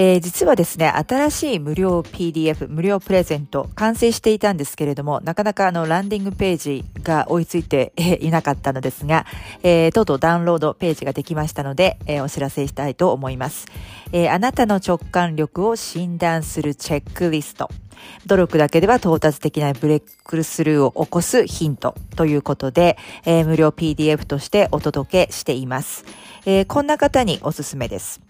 [0.00, 9.26] えー、実はですね、新しい無料 PDF、無料プレゼント、完成していたんですけれども、なかなかあの、ランディングページが追いついていなかったのですが、
[9.64, 13.66] えー、とうとうダウンロードページができましたので、えー、お知らせしたいと思います。
[14.12, 17.68] えー、あなたの直感力を診断するチェックリスト。
[18.26, 26.04] 努力だけでは到達できないブレイクスルーを起こすヒントということで、えー、無料 PDF としてお届けしています。
[26.46, 28.20] えー、こんな方におすすめです。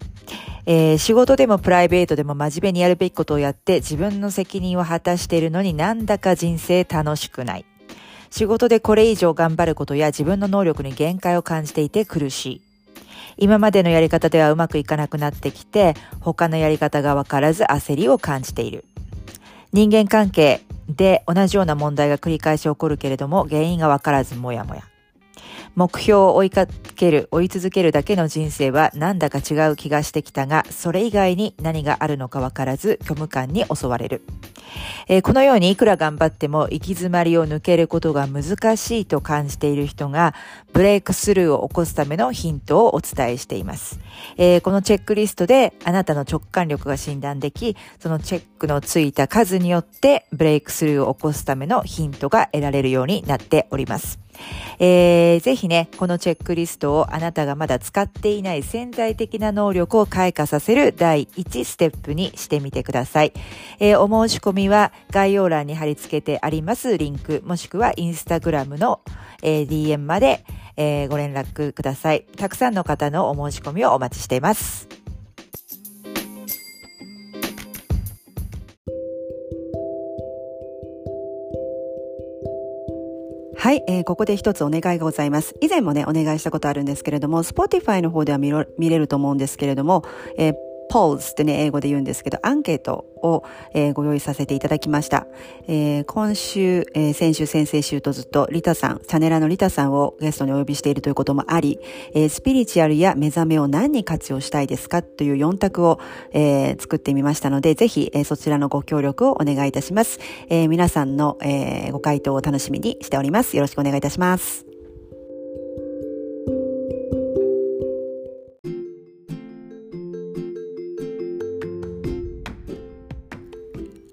[0.65, 7.65] えー、仕事でもプライベートでも真面目にやるべきことをやって自分の責任を果たしているのになんだか人生楽しくない。
[8.29, 12.61] 仕事でこれ以上頑張ることや自分の能力に限界を感じていて苦しい。
[13.37, 18.85] 今までのやり方ではうまくいかなくなってきて、他のやり方がわからず焦りを感じている。
[19.71, 24.83] 人間関係で同じような問題が繰り返し起こるけれども、原因がわからずもやもや。
[25.75, 34.21] 目標を追いかける、追い続けるだけの人生はなんだか違う気がしてきたが、それ以外に何があるのかわからず虚無感に襲われる。
[35.07, 40.33] えー、このようにいくら頑張っても行き詰まりを抜けることが難しいと感じている人が、
[40.73, 43.99] ブレイクスルーを起こすためのヒントをお伝えしています。
[44.37, 54.19] えー、このチェックリストであなたの直感力が診断でき、そのチェックのついた数によってブレイクスルーを起こすためのヒントが得られるようになっております。
[54.79, 63.33] えー、ぜひね、このチェックリストをあなたがまだ使っていない潜在的な能力を開花させる第1ステップにしてみてください。
[63.79, 69.01] えー、お申し込みは概要欄に貼り付けてありますリンク、もしくはインスタグラムの、
[69.41, 70.45] えー、DM まで、
[70.77, 72.25] えー、ご連絡ください。
[72.37, 74.98] たくさんの方のお申し込みをお待ちしています。
[83.59, 85.53] はい、えー、ここで一つお願いがございます。
[85.59, 90.05] 以前もね、お願いしたことあるんですけれども、Spotify の方では見れると思うんですけれども、
[90.37, 93.43] えー polls ってね、英語で言うんですけど、アンケートを、
[93.73, 95.27] えー、ご用意させていただきました。
[95.67, 101.79] えー、今週、えー、先週、先々週とずっとリタさん、チャネラのリタさんをゲストにお呼びしているということもあり、
[102.13, 105.99] えー、スピリチュアルや目覚めを何に活用したいですかという4択を、
[106.31, 110.19] えー、作ってみましたので、ぜひ、えー、そちらのご協力をお願いいたします。
[110.49, 113.55] えー、皆さんの、えー、ご回答を楽しみにしております。
[113.55, 114.68] よろしくお願いいたします。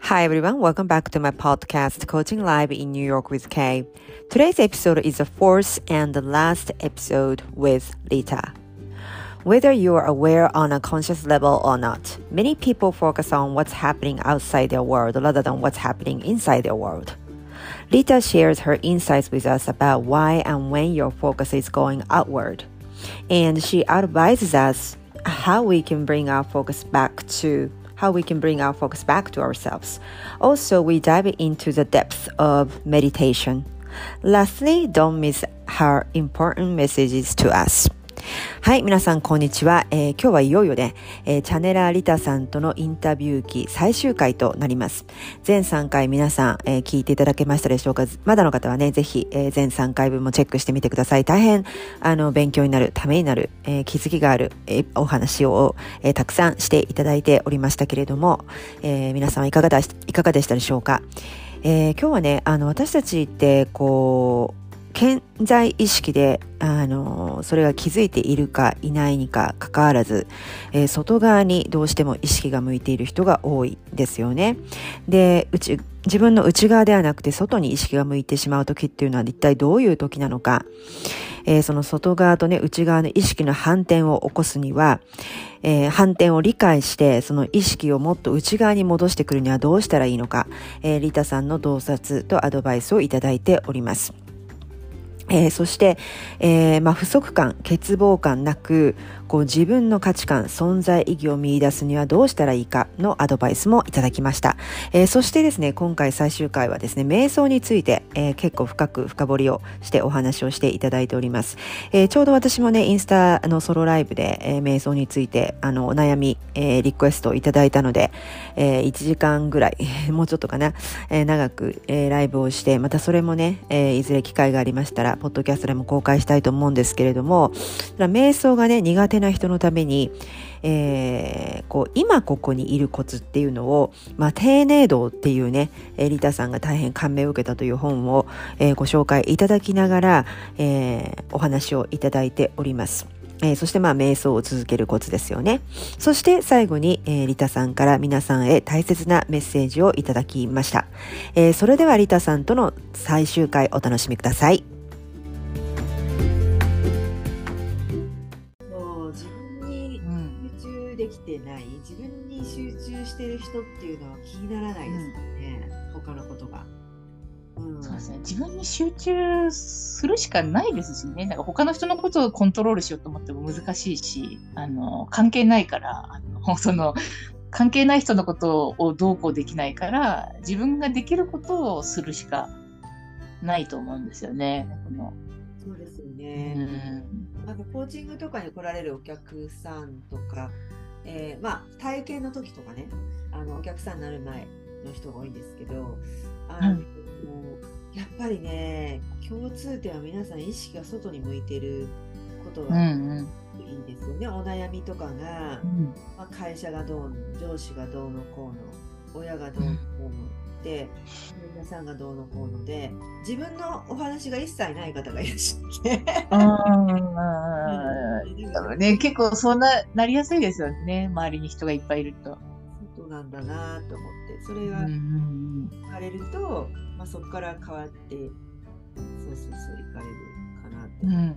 [0.06, 3.84] Hi everyone, welcome back to my podcast Coaching Live in New York with Kay.
[4.30, 8.52] Today's episode is the fourth and the last episode with Lita.
[9.42, 13.72] Whether you are aware on a conscious level or not, many people focus on what's
[13.72, 17.16] happening outside their world rather than what's happening inside their world.
[17.90, 22.62] Lita shares her insights with us about why and when your focus is going outward.
[23.28, 28.40] And she advises us how we can bring our focus back to how we can
[28.40, 30.00] bring our focus back to ourselves.
[30.40, 33.64] Also, we dive into the depth of meditation.
[34.22, 37.88] Lastly, don't miss her important messages to us.
[38.60, 39.86] はい、皆さんこんにちは。
[39.90, 40.94] えー、今日はいよいよね、
[41.24, 45.06] えー、チャネラーリタさんとのインタビュー期最終回となります。
[45.42, 48.06] 全3回皆さん、えー、聞いていただけましたでしょうか？
[48.24, 51.24] まだの方はね、ぜひ、えー、全3回分もチェックしてみてください。
[51.24, 51.64] 大変、
[52.00, 58.44] あの、勉強になる、ためになる、えー、気づきがある、えー、お話を、えー、たくさんしていただいておりましたけれども、
[58.82, 61.00] えー、皆さんはいかがだいかがでしたでしょうか？
[61.62, 64.65] えー、今日はね、あの、私たちって、こう、
[64.96, 70.26] 健在意識で、あの、それが気づいているかいないにかかわらず、
[70.72, 74.56] えー、外側にどうしても意識が向いている人が多いですよね。
[75.06, 80.64] で、うち、自分の内側ではなくて外に意識が向いてしまう時っていうのは一体どういう時なのか、
[81.44, 85.00] えー、その外側とね、内側の意識の反転を起こすには、
[85.62, 90.46] えー、反転を理解して、その意識をもっと内側に戻してくるにはどうしたらいいのか、
[90.80, 94.25] えー、リタさんの洞察とアドバイスをいただいております。
[95.28, 95.98] えー、そして、
[96.38, 98.94] えー、まあ、不足感、欠乏感なく、
[99.28, 104.56] こう自分の価値観、存在意義を見出すにはどうしたらいいかのアドバイスもいただきました。
[104.92, 111.56] えー、そしてですね、今回最終回はですね、瞑想について、えー、結構深く深掘りをしてお話をしていただいております。
[111.92, 118.10] えー、ちょうど私もね、インスタのソロライブで、え瞑想について、あの、お悩み、えリクエストをいただいたので、
[118.56, 119.76] え1時間ぐらい、
[120.10, 120.72] もうちょっとかな、
[121.10, 127.50] え長く、えライブをして、またそれもね、えいずれ機会がありましたら、ポッドキャストでも公開したいと思うんですけれども、
[127.98, 130.10] 瞑想がね、苦手手な人のために、
[130.62, 138.26] えー、こう今ここにいるコツっていうのを、まあ、丁寧度っていうね、えリタさんが大変感銘を受けたという本を、
[138.58, 140.26] えー、ご紹介いただきながら、
[140.58, 143.06] えー、お話をいただいております。
[143.42, 145.60] えー、そしてまあ瞑想を続けるコツですよね。
[145.98, 150.86] そして最後に、えー、リタさんから皆さんへ大切なメッセージをいただきました。
[151.34, 154.75] えー、それではリタさんとの最終回お楽しみください。
[163.50, 166.66] 人っていうのは気にならないですかね、うん、他のことが。
[167.56, 168.18] うん、そうですね。
[168.18, 171.26] 自分に集中するしかないですしね。
[171.26, 176.94] なんか他の人のことをコントロールしようと思っても難しいしあの関係ないからあの その
[177.50, 182.50] 関係ない人のことをどうこうできないから自分ができることをするしか
[183.42, 184.68] ないと思うんですよね。
[184.84, 185.12] この。
[185.66, 190.48] そうですよね、うん、なんかコーチングとかに来られるお客さんとか
[191.06, 192.88] えー、まあ、体験の時とかね
[193.30, 194.46] あのお客さんになる前
[194.84, 195.96] の人が多いんですけど
[196.48, 196.80] あの、うん、
[197.94, 201.88] やっぱりね共通点は皆さん意識が外に向いてる
[202.44, 210.12] ことがいいんですよね、うんうん、お悩みとかが、うん、まあ、会社がどう上司がどうのこうの親がどうのこうの、っ
[210.66, 210.88] て
[211.54, 216.04] 皆さんがどうのこうので自分のお話が一切ない方がいらっしゃって。
[218.76, 222.36] ね、結構そんななりやすいですよね周りに人がいっぱいいると。
[222.96, 226.68] そうなんだなと思ってそれが聞かれると、
[226.98, 228.28] まあ、そこから変わってそう
[229.28, 230.14] そうそういかれる
[230.62, 230.94] かなって。
[231.02, 231.36] うん、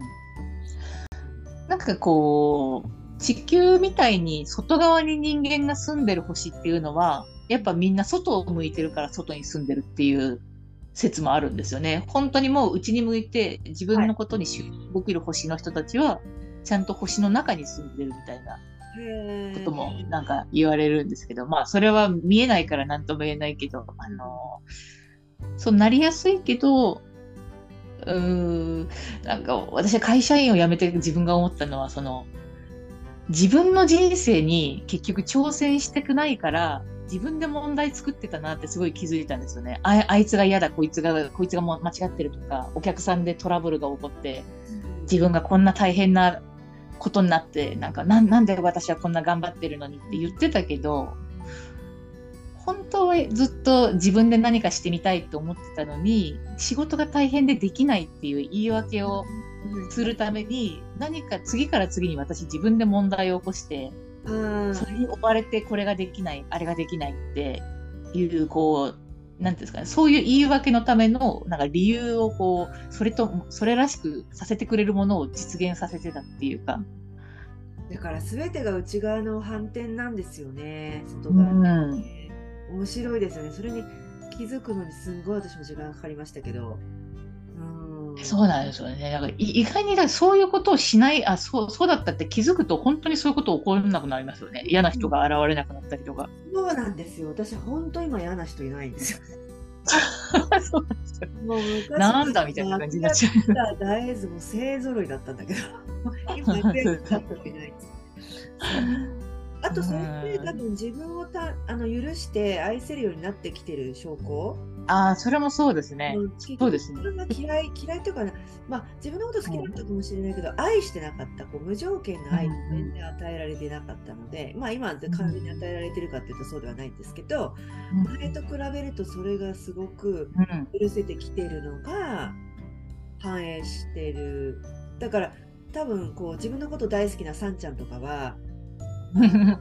[1.68, 10.40] なんかこう地球みたいに外側に人間が住んでる星っていうのはやっぱみんな外を向いてるから外に住んでるっていう
[10.94, 12.06] 説もあるんですよね。
[12.08, 16.20] 本当にもう内に向いて自分のことに集中できる星の人たちは、
[16.64, 18.60] ちゃんと星の中に住んでるみたいな
[19.54, 24.62] こともなんか言われるんですけど、まあそれは見えないから何とも言えないけど、あの、
[25.58, 27.02] そうなりやすいけど、
[28.06, 28.90] うーん、
[29.24, 32.26] なんか私は会社員を辞めて自分が思ったのは、その、
[33.30, 39.80] 自分の人生に結局挑戦してくないから、自分で問題作ってたなってすごい気づいたんですよね。
[39.84, 44.44] ああいつが嫌だ、こいつが、こいつがも間違ってるとか、お客さんでトラブルが起こって、
[45.04, 46.42] 自分がこんな大変な
[47.00, 51.14] ことになって、なんかな、なんで私はこんな頑張ってるのにって言ってたけど、
[52.58, 59.26] 本当はずっと自分で何かしてみたいと思ってたのに、仕事が大変でできないっていう言い訳を
[59.90, 63.92] するために、何か次から次に私自分で問題を起こして、
[64.74, 67.62] それに追われてこれができないあれができないって
[68.14, 76.82] いうこうなんていうんですかねそういう言い訳のためのなんか理由をこうそれとそれらしくさせてくれるものを実現させてたっていうか。
[77.90, 82.30] だから全てが内側の反転なんですよね外側の、ね
[82.72, 83.84] 面白いですよねそれに
[84.38, 86.78] 気づくのにすんごい私も時間かかりましたけど。
[88.20, 89.12] うんそうなんですよね。
[89.12, 94.64] だからい意外にだそういうことをしない、あそうそうだったって気づくと本当にそういうこと起こらなくなりますよね。
[94.68, 96.30] 嫌な人が現れなくなったりとか。
[96.54, 97.30] そうなんですよ。
[97.30, 99.20] 私、本当今嫌な人いないんですよ。
[100.62, 103.52] そうなんですよもう昔なんだみたいな感じになっちゃう。
[103.52, 103.78] う。
[103.80, 105.60] 大豆も勢ぞろいだったんだけど、
[106.36, 108.00] 今やってる人いないです。
[109.62, 114.58] あと、それって多分自分をたあの許して愛せるようになってきてる証拠？
[114.88, 116.16] ああ、それもそうですね。
[116.18, 118.34] うんそうですね自分が嫌い、嫌いというかな、
[118.68, 127.56] まあ、自分のこと好きだったかもしれないけど、愛してなかった、こう無条件の愛を全然与えられてなかったので、まあ今は完全に与えられてるかっていうとそうではないんですけど、
[128.18, 130.80] 前と比べるとそれがすごくうん。
[130.80, 132.34] 許せてきてるのが
[133.20, 134.62] 反映してる。
[134.98, 135.34] だから
[135.72, 138.38] 多分こう自分のこと大好きなさんちゃんとかは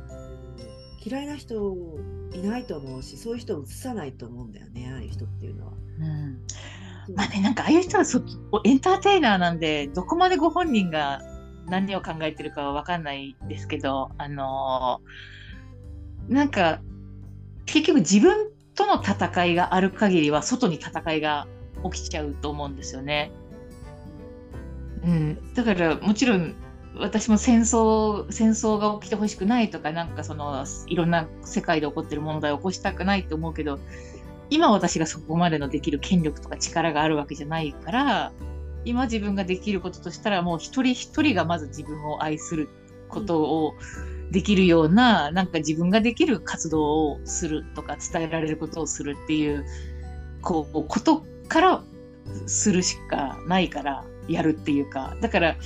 [1.04, 1.76] 嫌いな人
[2.34, 5.72] いないと思うし、そういう人を映さないと思うんだよね、ああいう人っていうのは。
[5.98, 6.40] うん
[7.14, 8.22] まあね、なんかああいう人はそ
[8.64, 11.22] エンターテイナーなんで、どこまでご本人が
[11.66, 15.38] 何を考えてるかは分かんないですけど、あのー
[16.28, 16.80] なんか
[17.66, 21.46] 結局自分との戦いがある限りは外に戦いが
[21.90, 23.32] 起きちゃうと思うんですよね。
[25.04, 26.54] うん、だからもちろん
[26.98, 33.78] 私も戦争戦争が起きてほしくないとかなんかそのいろんな世界で起こってる問題を起こしたくないと思うけど
[34.50, 38.32] 今私がそこまでのできる権力とか力があるわけじゃないから
[38.84, 42.68] 今自分ができることとしたらもう一人一人がまず自分を愛する
[43.08, 43.74] ことを
[44.30, 49.64] できるような、なんか自分ができる活動をするとか伝えられることをするっていう
[50.42, 51.82] こうことから
[52.46, 55.16] するしかないからやるっていうか。
[55.20, 55.56] だから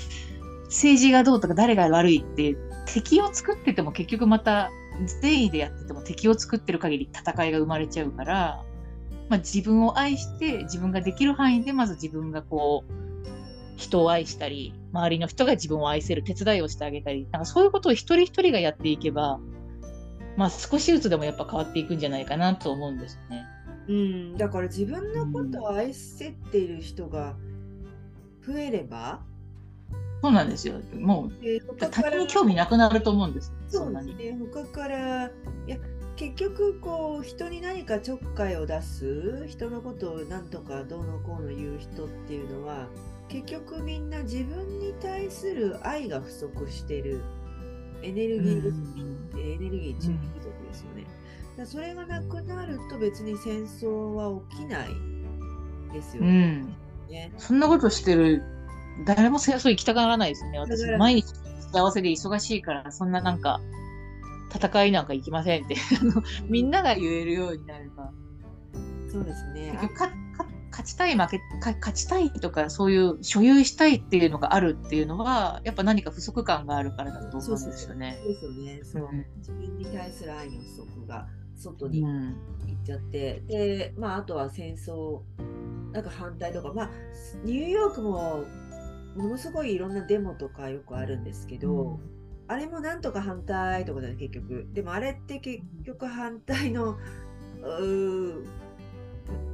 [0.72, 4.70] 政治がどうとか誰が悪いって敵を作ってても結局また
[5.20, 8.64] 善意でやってても敵を作ってる限り戦いが生まれちゃうから、
[9.28, 12.92] まあ、自分を愛して自分ができる範囲でまず自分がこう
[13.76, 19.40] 人を愛したり周りの人が自分を愛せる手伝いをしてあげたりなんかそういうことを一人一人がやっていけば、
[20.38, 23.44] まあ、少しずつでもやっぱ変わっていくんじゃないかなと思うんですね。
[23.88, 27.36] うん、だから自分のことを愛せている人が
[28.46, 29.22] 増えれば、
[30.22, 33.84] そうなんですよもうえー他に興味なくなると思うんですそ。
[33.84, 35.30] うんですね、他から、い
[35.66, 35.76] や、
[36.16, 42.86] 結局、こう、人に何かちょっかいを出す、人のことをなんとかどうのこうの言う人っていうのは、
[43.28, 47.20] 結局みんな自分に対する愛が不足してる。
[48.02, 51.02] エネルギー不足、エネルギー中不足ですよね。
[51.02, 51.12] だか
[51.58, 54.88] らそれがなくなると別に戦争は起きない
[55.92, 56.56] ですようね。
[56.58, 56.76] ん、
[57.38, 58.42] そんなことしてる
[59.04, 60.58] 誰も戦争行きたがらないですね。
[60.58, 61.26] 私毎日
[61.72, 63.60] 幸せで忙しいからそんななんか
[64.54, 65.76] 戦いなんか行きませんって。
[66.48, 68.12] みんなが言えるようになれば。
[69.10, 69.70] そうですね。
[69.72, 70.14] 結局かか
[70.70, 78.18] 勝ちたい負けか勝ちたいとかそういう所有したいっていうのがあるっていうのはやっぱ何か不足感があるからだと思うんですよね。
[78.26, 78.80] ですよね。
[78.82, 79.08] そう。
[79.10, 79.26] うん。
[79.38, 82.36] 自分に対する愛の不足が外にうん。
[82.66, 85.20] 行っちゃって、で、まあ、あとは戦争、
[85.92, 86.90] なんか反対とか、まあ、
[87.44, 88.44] ニューヨークも
[89.16, 92.00] ものすごいいろんなデモとかよくあるんですけど、
[92.48, 94.66] あれもなんとか反対とかだね、結局。
[94.72, 96.96] でもあれって結局反対の、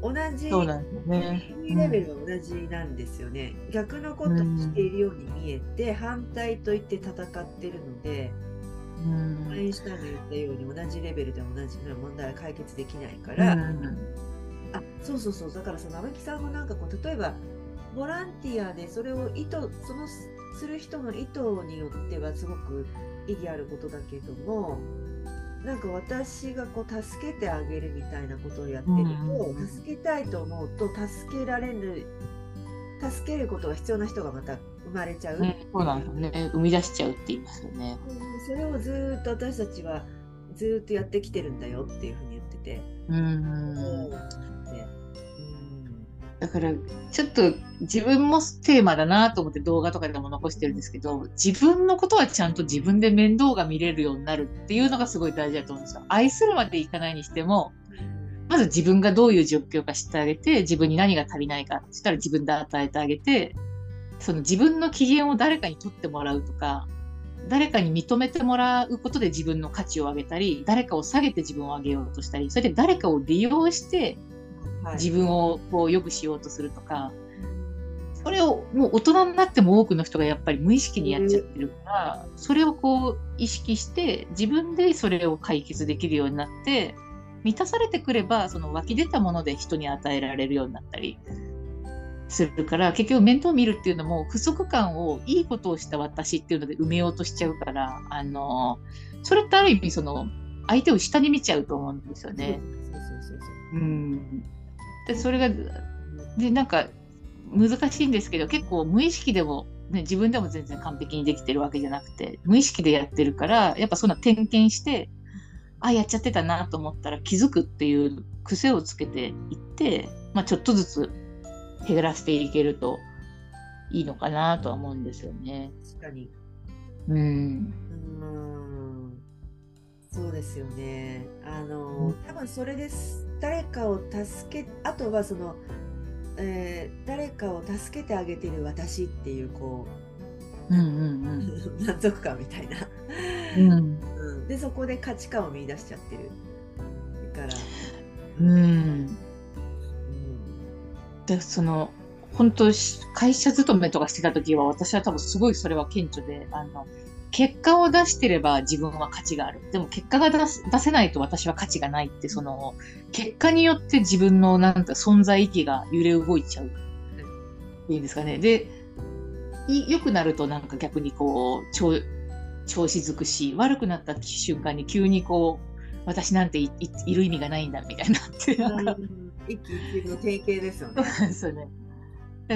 [0.03, 1.55] 同じそうなんですよね。
[1.69, 3.55] レベルは同じなんですよね。
[3.71, 7.17] 逆のことをしているように見えて、反対と言って戦っ
[7.61, 8.31] てるので、
[9.05, 13.97] うんアインシュタインが言ったように同じレベルで同じ問題は解決できないかうら、ん
[14.73, 17.33] あそうそうそうだからその天木さんもなんかこう例えば
[17.99, 20.29] ボランティアでそれを意図そのす
[20.61, 22.87] する人の意図によってはすごく
[23.27, 24.79] 意義あることだけども
[25.65, 32.07] なんか私がこう助けてあげるみたいなことをやってると、うん助けたいと思うと助けられる
[33.01, 36.51] 助けることが必要な人がまた生まれちゃう、ねそうなんですよね。
[36.53, 37.99] 生み出しちゃうって言いますよね。
[38.09, 40.05] うんそれをずーっと私たちは
[40.55, 42.81] ずーっとやってきてるんだよっていうふうに言ってて。
[43.09, 44.17] うんで
[46.41, 46.73] だから
[47.11, 56.05] ちょっと自分もテーマだなと思って動画とかでも残してるんですけど自分のことはちゃんと自分で面倒が見れるようになるっていうのがすごい大事だと思うんですよ。
[56.09, 57.73] 愛するまでいかないにしても
[58.49, 63.55] まず自分がどういう状況か知ってあげて自分に何が足りないかそしたら自分で与えてあげて
[64.21, 66.87] その自分の機嫌を誰かに取ってもらうとか
[67.49, 74.19] 誰かに認めてもらうことで自分の価値を上げたり誰かを下げて自分を上げようとしたりそれで誰かを利用してはい
[74.95, 77.13] 自分をこう良くしようとするとか、
[78.15, 86.95] それをもう大人になっても多くの人がやっぱり無意識にやっちゃってるから、それをこう意識して自分でそれを解決できるようになって
[87.45, 91.19] 満たされてくればその湧き出たもので人に与えられるようになったり
[92.29, 98.79] するから結局面倒見るっていうのも不足感をいいことをした私っていうので埋めようとしちゃうからあの
[99.23, 100.27] それってある意味その
[100.67, 102.61] 相手を下に見ちゃうと思うんですよね。
[102.93, 103.47] そうそうそうそ
[103.79, 103.81] う。
[103.81, 104.45] うん、
[105.09, 105.49] でそれが
[106.37, 106.87] でなんか
[107.51, 115.09] 難しいんですけど結構無意識でも、ね、自分でも全然完璧にできてるわけじゃなくて無意識でやってるからやっぱそんな点検して
[115.81, 121.11] あやっちゃってたなと思ったら気づくっていう癖をつけていって、まあ、ちょっとずつ
[121.87, 122.99] 減らしていけると
[123.91, 125.71] いいのかなとは思うんですよね。
[125.99, 126.31] 確かに。
[127.09, 129.19] うん、うーん
[130.13, 131.27] そうですよね。
[131.45, 133.28] あの、多分それです。
[133.41, 135.57] 誰かを助け、あとはその、
[136.37, 139.87] えー誰かを助けてあげてる私っていう、こ
[140.71, 140.85] うんうん
[141.81, 142.77] う、 満足感みたいな。
[143.57, 143.73] うん。
[143.73, 143.99] うん。
[144.19, 146.31] うん、で、そこで価値観を見出しちゃってる。
[147.35, 147.55] だから、
[148.41, 148.49] うん。
[148.49, 149.19] うん。
[151.29, 151.91] でその
[152.33, 156.87] 本当し会社勤めとかしてた時は私は多分すごいそれは顕著であの
[157.31, 159.61] 結果を出してれば自分は価値がある。
[159.73, 162.75] でも結果が出す出せないと私は価値がないってその
[163.13, 166.71] 結果によって自分のなんか存在意義が揺れ動いちゃう。
[167.91, 168.39] いうんですかね。
[168.39, 168.67] で
[169.69, 171.93] い良くなるとなんか逆にこう調
[172.67, 178.97] 調子づくし悪くなった瞬間に急にこう私なんていいいる意味がないんだみたいになってなんか。
[179.49, 181.05] 一喜一憂の典型ですよね。
[181.05, 181.69] そうですよね。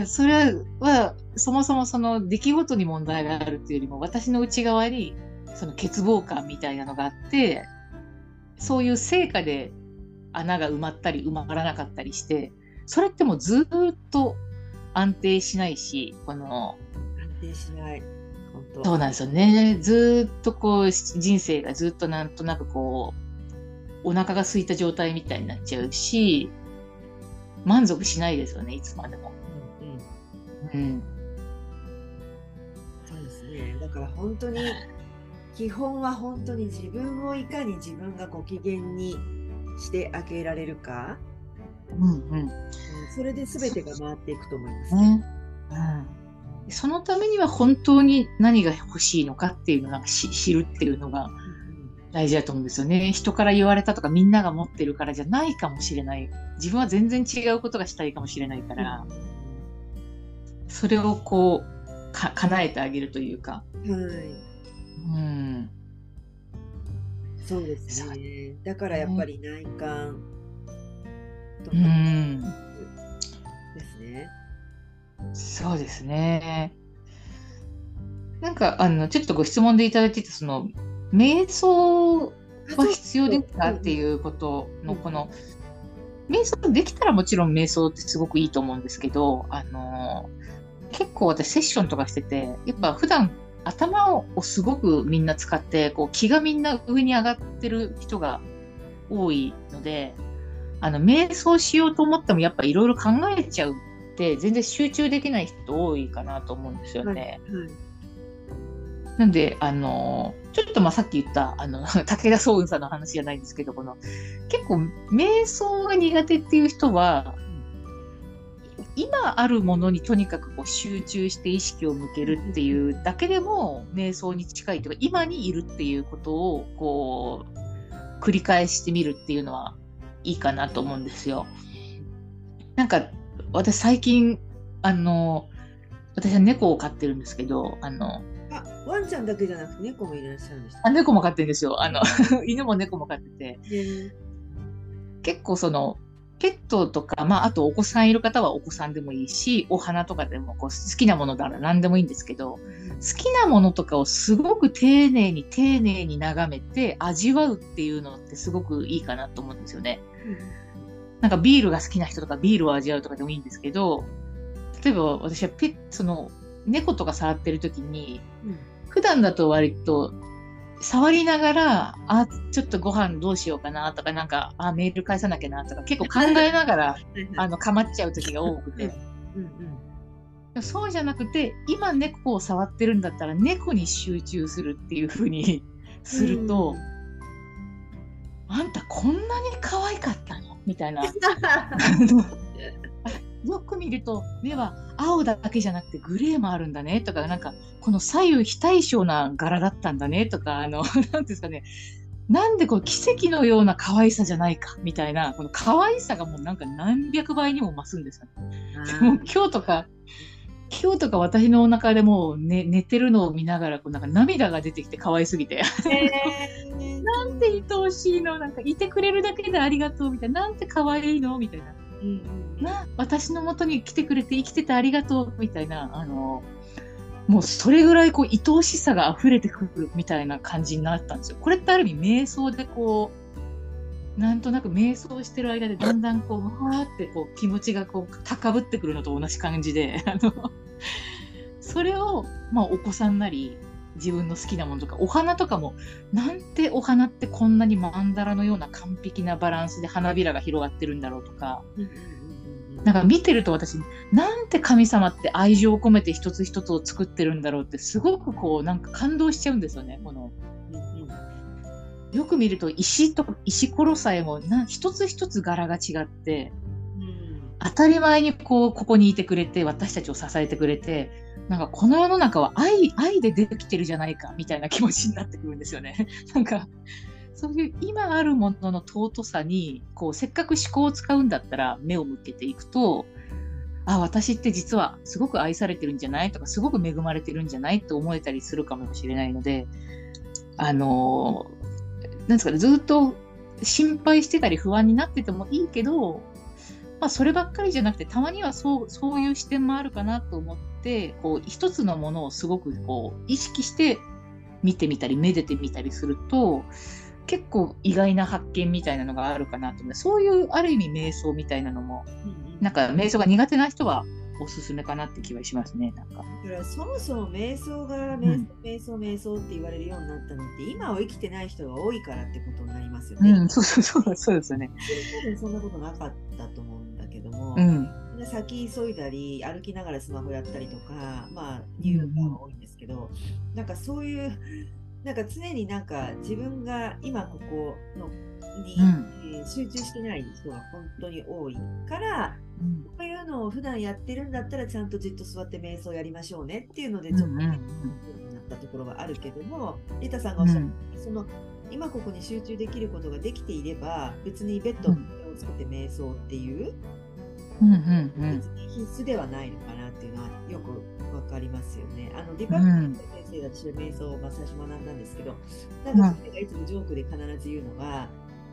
[0.06, 5.14] それは、そもそもその出来事に問題があるっていうよりも、私の内側に、
[5.54, 7.64] その欠乏感みたいなのがあって、
[8.58, 9.72] そういう成果で
[10.32, 12.52] 穴が埋まったり埋まらなかったりして、
[12.86, 14.36] それってもうずーっと
[14.94, 16.78] 安定しないし、この、
[17.20, 18.02] 安定しない。
[18.52, 18.84] 本当。
[18.84, 19.78] そうなんですよね。
[19.80, 23.12] ずーっとこう、人生がずっとなんとなくこ
[24.04, 26.50] う、お腹が空いた状態みたいになっちゃうし、
[27.64, 29.31] 満足しないですよね、いつまでも。
[30.74, 31.02] うんうんうん。
[33.06, 33.76] そうですね。
[33.80, 34.60] だから本当に
[35.54, 39.16] 基本は本当に自分をいかに自分がご機嫌に
[39.78, 41.18] してあげられるか、
[41.90, 42.32] うんうん。
[42.32, 42.50] うん
[43.14, 45.16] それで全てが回っていくと思いますね。
[45.16, 45.24] ね。
[46.66, 46.70] うん。
[46.70, 51.28] そのためには本当に何が欲しいのかっていうのをなんかし知るっていうのが
[52.12, 53.12] 大事だと思うんですよね。
[53.12, 56.30] 人から言われたとかみんなが持ってるからじゃないかもしれない。
[56.56, 59.06] 自分は全然違うことがしたいかもしれないから、
[60.72, 63.62] それをこう、か叶えてあげるというか。
[63.86, 63.92] はい。
[65.04, 65.70] うん。
[67.46, 68.56] そうですね。
[68.64, 70.22] だからやっぱり内観
[71.62, 72.42] とかうん。
[73.74, 74.30] ですね。
[75.34, 76.74] そうですね。
[78.40, 80.68] なんか、あの、ちょっとご質問でいただいてて、その、
[81.12, 82.32] 瞑想
[82.76, 85.30] は必要ですかっていうことの、この、
[86.30, 90.30] 瞑想できたらもちろん瞑想ってすごくいいと思うんですけど、あの、
[90.92, 93.30] 結構私セッションとかしてて、やっぱ普段
[93.64, 98.40] 頭をすごくみんな使って、こう気がみんな上に上がってる人が
[99.10, 100.14] 多いので、
[100.80, 103.74] あの、瞑想しようと思ってもやっぱいろいろ考えちゃうっ
[104.16, 107.40] て、全然集中できない人多いかなと思うんですよね。
[107.52, 107.92] はい。
[109.18, 113.96] なんで、あの、ちょっとまあさっき言った、あの、 武田壮雲さんの話じゃないんですけど、この、
[114.48, 114.76] 結構、
[115.12, 117.34] 瞑想が苦手っていう人は、
[118.94, 129.74] 今あるものにとにかくこう集中して意識を向けるっていうだけでも瞑想に近いというか今にいるっていうことをこう繰り返してみるっていうのは
[130.24, 131.46] いいかなと思うんですよ。
[132.76, 133.08] なんか
[133.52, 134.38] 私最近
[134.82, 135.48] あの
[136.14, 141.82] 私は猫を飼ってるんですけどあのあ、ワンちゃんだけじゃなくて猫もいらっしゃるんですあ猫も飼ってるんですよ。
[141.82, 142.02] あの
[142.46, 144.14] 犬も猫も飼っててね。
[145.22, 145.98] 結構その
[146.42, 160.00] ペットとか、まあ、あとお子さんいる方はお子さんでもいいし、お花とかでもこう好きなものなら何でもいいんですけど、好きなものとかをすごく丁寧に丁寧に眺めて味わうっていうのってすごくいいかなと思うんですよね。
[161.20, 164.04] なんかビールが好きな人とかビールを味わうとかでもいいんですけど、
[164.84, 166.28] 例えば私はペッその
[166.66, 168.58] 猫とか触ってる時に、うん
[168.92, 170.12] 普段だと割と
[170.82, 176.96] 触りながら、あ、ちょっとご飯どうしようかなとか、なんか、あ、メール返さなきゃなとか、結構考えながら、
[177.38, 178.92] あの、かまっちゃう時が多くて。
[179.36, 179.82] うんうん
[180.60, 185.64] そうじゃなくて今猫を触ってるんだったら猫に集中するっていう風に
[186.02, 186.76] すると、
[188.48, 189.26] あんたこんなに
[189.62, 191.04] 可愛かったのみたいな。
[193.44, 201.64] よく見ると目は青だけじゃなくてグレーもあるんだねとかなんかこの左右非対称な柄だったんだねとかあの 何ですかね
[202.28, 209.08] なんでこう奇跡のような可愛さじゃないかみたいなこの可愛さがもうなんか何百倍にも増すんですよ、ね。
[209.08, 209.86] もう今日とか
[210.72, 215.62] 今日とか私のお腹でもう、ね、寝てるのを見ながらこうなんか涙が出てきて可愛すぎて。
[215.90, 221.66] えー、 なんて愛おしいのなんかいてくれるだけでありがとうみたいななんて可愛いのみたいな。
[222.02, 222.22] うん
[222.60, 226.42] な私のもとに来てくれて生きててありがとうみたいなあの
[227.28, 231.38] もうそれぐらいこう愛おしさが溢れてくるみたいな感じになったんですよ。
[231.40, 233.12] これってある意味瞑想でこ
[234.16, 240.50] うなんとなく瞑想してる間でだんだんこうわーってこう気持ちがこう高ぶってくるのと同じ感じであの
[241.60, 243.56] それを、まあ、お子さんなり
[243.96, 245.74] 自分の好きなものとかお花とかも
[246.12, 251.62] なんてお花ってこんなにマンダラのような完璧なバランスで花びらが広がってるんだろうとか。
[252.84, 253.78] なんか見てると私
[254.12, 260.32] なんて神様って愛情を込めて一つ一つを作ってるんだろうってすごくこうなんか感動しちゃうんですよねこの。
[262.12, 266.52] よく見ると石と石ころさえもな一つ一つ柄が違って、
[266.98, 271.10] うん、当たり前にこうここにいてくれて私たちを支えてくれて
[271.48, 276.06] なんかこの世の中は愛愛でできてるじゃないかみたいな気持ちになってくるんですよね。
[276.34, 276.68] なんか
[277.34, 283.04] そういう今あるものの尊さにこうせっかく思考を使うんだったら目を向けていくと
[283.84, 286.30] あ私って実はすごく愛されてるんじゃない？
[286.30, 287.80] とかすごく恵まれてるんじゃない？
[287.80, 289.66] と思えたりするかもしれないので
[290.56, 291.50] あの
[292.20, 293.14] なんですかねずっと
[293.62, 296.20] 心配してたり不安になっててもいいけど、
[297.02, 303.98] まあ、そればっかりじゃなくてたまにはそうそういう視点もあるかなと思ってこう一つのものをすごくこう意識して
[304.62, 306.62] 見てみたりめでてみたりすると
[307.26, 314.04] 結構意外な発見みたいなのがあるかなと思うそういうある意味瞑想みたいなのも、うんうん、なんか瞑想が苦手な人は
[314.40, 315.92] おすすめかなって気はしますね。
[315.92, 316.16] なんか。
[316.16, 323.30] だからそもそも瞑想が瞑想、瞑想、瞑想って言われるようになったのって、今を生きてない人が多いからってことになりますよね。
[323.30, 324.70] うん、そうそうそうそうですよね。
[325.22, 326.91] 多分そんなことなかったと思うん
[327.42, 334.38] も、うん、先急いだり、歩きながらスマホやったりとか、まあ、ニューヨーが多いんですけど、うん、なんかそういう
[335.04, 338.08] なんか常になんか自分が今ここの
[338.64, 341.56] に、うん、えー、集中してない人が本当に多い
[341.88, 347.58] から、うん、こういうのを普段やってるんだったらちゃんとじっと座って瞑想やりましょうねっていうのでちょっと、ね、なっ
[348.48, 350.64] たところはあるけどもリタさんがおっしゃった、う
[351.00, 351.26] ん、その
[351.70, 354.94] 今ここに集中できることができていれば別にベッドを
[355.36, 357.01] 作って瞑想っていう、うん
[357.60, 360.70] うんうん、別に必須ではないのかなっていうのはよく
[361.14, 362.10] わかりますよね。
[362.14, 364.86] あのディパートメント先生が私は瞑想をまあ最初学ん。
[364.86, 365.36] だんですけど、
[365.84, 368.08] なんかそれがいつもジョークで必ず言うのが、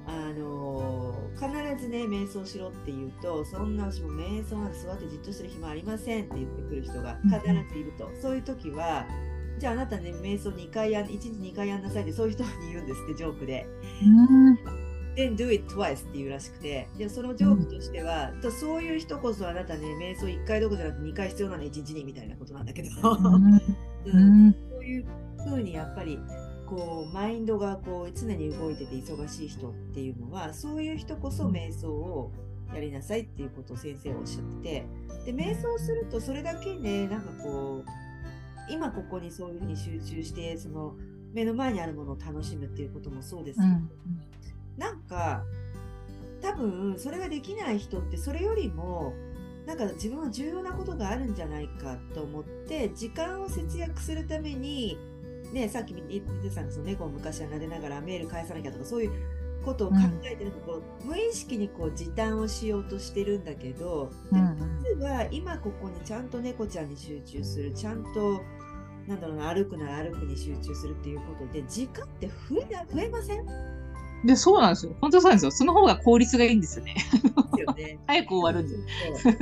[0.05, 7.39] あの必ずね瞑想しろって言うとそんな私も瞑想なんて座ってじっとしてる暇ありませんって言ってくる人が必
[7.71, 9.05] ずいると、そういう時は
[9.59, 13.67] じゃああなたね瞑想2回や1日2回やんなさいってそういう人に言うんですってジョークで。
[15.19, 23.60] Then do it twice っていうらしくて、でそのジョークとしては、うん、そういう人こそあなたね、瞑想1回どころじゃなくて2回必要なの1日にみたいなことなんだけど、 うん。
[24.05, 25.05] うん、そういう
[25.45, 26.17] ふうにやっぱり
[26.65, 32.32] こうマインドがこう常に動いてて忙しい人っていうのは、そういう人こそ瞑想を
[32.73, 34.86] やりなさいっていうことを先生はおっしゃってて、
[35.25, 40.95] で瞑想するとそれだけで、なんかこう、今ここにそういうふうに集中して、その
[41.34, 43.71] 目の前にあるものを楽しむっていうこともそうですけど、
[44.79, 45.43] なんか
[46.41, 49.13] 多分それができない人ってそれよりも
[49.67, 54.97] なんか自分は重要なことがあるんじゃないかと思って時間を節約するために
[55.53, 59.11] ねさっき言ってたその猫を昔は撫でながらメール返さなきゃとかそういう
[59.65, 64.55] ことを考えてると、こう無意識にこう時短をしようとしてるんだけど、でも
[64.97, 68.41] 実は今ここにちゃんと猫ちゃんに集中するちゃんと
[69.05, 73.45] なんだろうな歩くなら歩くに集中するっていうことで時間って増え増えません？
[74.25, 74.95] で、そうなんですよ。
[75.01, 75.51] 本当そうなんですよ。
[75.51, 76.95] その方が効率がいいんですよね。
[77.58, 78.77] よね 早く終わるんで。
[79.17, 79.36] そう、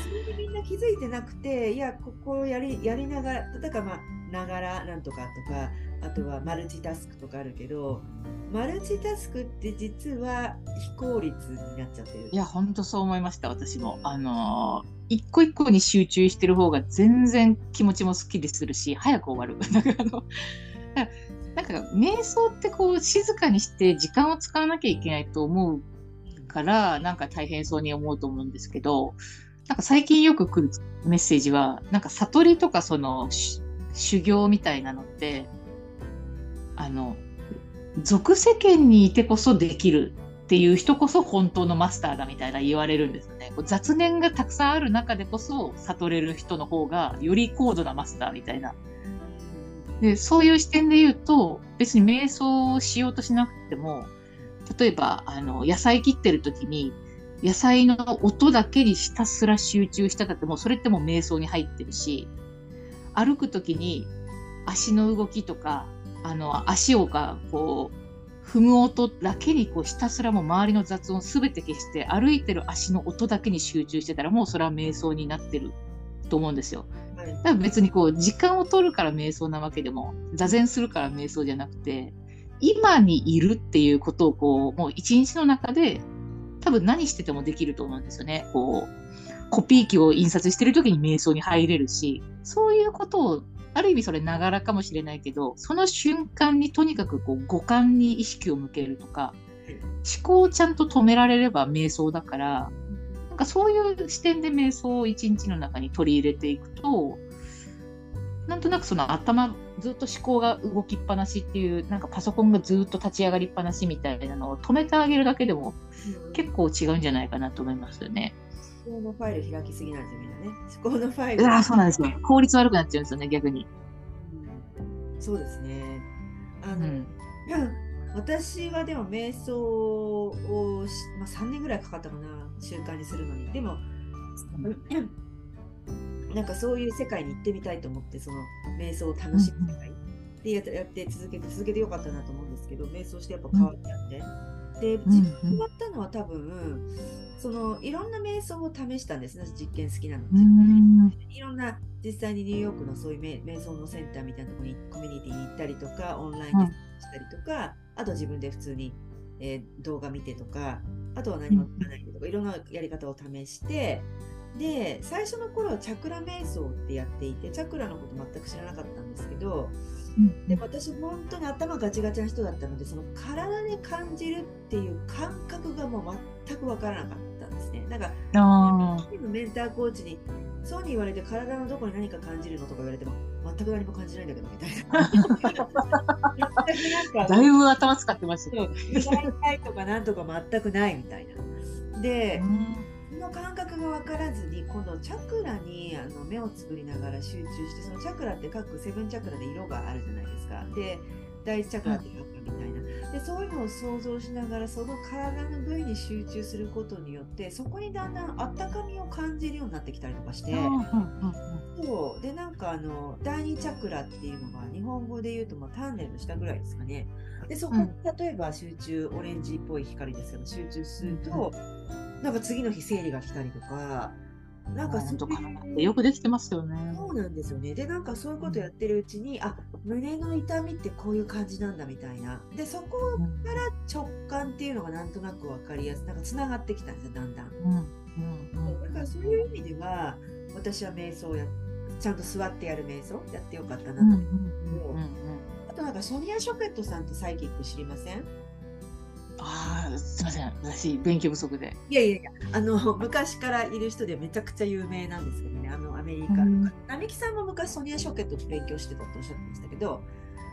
[0.00, 5.70] それでみんな気づいてなくて、いや、ここをやりやりながら、例えば、まあ、ながらなんとかとか、
[6.02, 8.02] あとはマルチタスクとかあるけど、
[8.52, 10.56] マルチタスクって実は
[10.96, 12.28] 非効率になっちゃってる。
[12.30, 13.98] いや、本当そう思いました、私も。
[14.02, 19.58] あのー、一個一個に集中してる方が全然気持ちもすっきりするし、早く終わる。
[19.72, 20.24] だからあの
[21.58, 25.82] なんか瞑想ってこう静かにして時間を使わなきゃいけないと思う
[26.46, 29.14] からなんか大変そうに思うと思うんですけど
[29.68, 30.72] なんか最近よく来る
[31.04, 33.28] メッセージは、なんか悟りとかその
[33.92, 35.46] 修行みたいなのって、
[36.74, 37.16] あの、
[38.02, 43.52] 俗世間にいてこそできるっていう人こそ本当のマスターだみたいな言われるんですよね。
[43.64, 48.74] 雑念がたくさんある中でこそ悟れる人の方がより高度なマスターみたいな。
[50.00, 54.06] で、そういう視点で言うと、別に瞑想をしようとしなくても、
[54.78, 56.92] 例えば、あの、野菜切ってる時に、
[57.42, 62.26] 野菜の音だけにひたすら集中したかってもうそれってもう瞑想に入ってるし
[63.14, 64.06] 歩く時に
[64.66, 65.86] 足の動きとか
[66.24, 75.72] あの足をかこう踏む音だけにこうひたすらもう周りの雑音すべて消して歩いてる足の音だけに集中してたらもうそれは瞑想になってる
[76.28, 76.86] と思うんですよ。
[77.26, 82.12] だから別にこう時間を取るから瞑想なわけでも座禅するから瞑想じゃなくて
[82.60, 86.00] 今にいるっていうことをこうもう一日の中で
[86.60, 88.46] 多分何しててもできると思うんですよね。
[88.52, 93.42] こう、コピー機を印刷してる時に瞑想に入れるし、そういうことを、
[93.74, 99.34] ある意味それながらかもしれないけど、その瞬間にとにかくこう五感に意識を向けるとか、
[99.98, 102.70] 思考をちゃんと止められれば瞑想だから、
[103.38, 107.18] かそういう視点で瞑想を一日の中に取り入れていくと、
[108.46, 115.74] なんとなくその頭ずっと思考が動きっぱなしっていうなんかパソコンがずっと立ち上がりっぱなしみたいなのを止めてあげるだけでも
[116.32, 118.34] 結構違うんじゃないかなと思いますよね。
[118.86, 120.46] 思考のファイル開きすぎなんですよみんなね。
[120.82, 121.46] 思考のファイル。
[121.46, 122.16] ああそうなんですね。
[122.22, 123.66] 効率悪くなっちゃうんですよね逆に。
[125.14, 126.00] うん、そうですね。
[126.62, 127.06] あの、うん、
[128.16, 130.34] 私はでも瞑想を
[131.18, 133.52] まあ、3年ぐらいかかったかな習慣にするのに。
[133.52, 133.76] でも、
[136.34, 138.36] なんかそういう世界に行ってみたいと思ってその
[138.78, 139.92] 瞑想を楽しむ世界。
[140.44, 144.22] でやって続けて続けてよかったなと思うんですけど瞑想してやっぱ変わったんで。
[144.80, 146.96] で自分変わったのは多分
[147.40, 149.44] そのいろんな瞑想を試したんですね。
[149.58, 158.92] 実験好きなので、いろんな実際にニューヨークのそういう瞑想のセンターみたいなところにコミュニティに行ったりとかオンラインでしたりとか、あと自分で普通に、
[159.40, 160.80] えー、動画見てとか
[161.14, 164.00] あとは何も聞かないでとか、いろんなやり方を試して
[164.58, 169.68] で最初の頃はチャクラ瞑想ってやっていてチャクラのこと全く知らなかったんですけど、
[170.16, 177.86] うん、で私本当に頭ガチガチな人だったのでその体で感じるっていう感覚がもう全く分からなかったんですね。
[177.88, 178.10] なんか
[179.28, 180.18] メンターコーチに
[180.64, 183.12] そうに言われて体のどこに何か感じるのとか言われても
[183.56, 184.70] 全く何も感じないんだけどみたい
[187.14, 187.26] な。
[187.28, 188.56] だいぶ頭使ってました。
[188.98, 191.26] 痛いとかなんとか全くないみたい
[191.92, 192.00] な。
[192.00, 200.64] で、うんの感覚が分からずに今度チャクラにあの目をつぶりながら集中してそのチャクラって各セブンチャクラで色があるじゃないですか。
[200.74, 200.98] で
[201.44, 202.78] 第一チャクラって赤みたいな。
[203.12, 210.54] でそういうのを想像しながらその体の部位に集中することによってそこにだんだんあったかみを感じるようになってきたりとかして、
[211.82, 212.22] そう。
[212.22, 217.06] でなんかあの第二チャクラっていうのが日本語で言うとまあ丹念の下ぐらいですかね。
[217.48, 221.52] でそこに例えば集中オレンジっぽい光ですけど集中すると、
[222.22, 224.12] なんか次の日生理が来たりとか、
[224.74, 226.92] なんかそういうよくできてますよね。
[226.94, 227.74] そうなんですよね。
[227.74, 232.40] で、なんかそういうことやってるうちに、あ胸の痛みってこういう感じなんだみたいな。
[232.56, 232.88] で、そこ
[233.44, 233.60] から
[233.92, 237.46] 直感っていうのがなんとなく分かりやすい、なんかつながってきたんですよ、だんだん。
[237.48, 240.16] うんうん、だからそういう意味では、
[240.54, 241.44] 私は瞑想や、
[242.00, 244.96] ちゃんと座ってやる瞑想やってよかったなと思う
[245.68, 248.24] あとなんかソニア・ショペットさんってサイキック知りません？
[249.38, 250.52] ああ、すみません。
[250.62, 251.76] 私、勉強不足で。
[251.90, 256.72] いやいやいや、あの、 昔からいる人でめちゃくちゃ有名なんですけどね、あの、アメリカとか。
[256.88, 260.02] 並木さんも昔ソニア・ショケットと勉強してたとおっしゃってましたけど、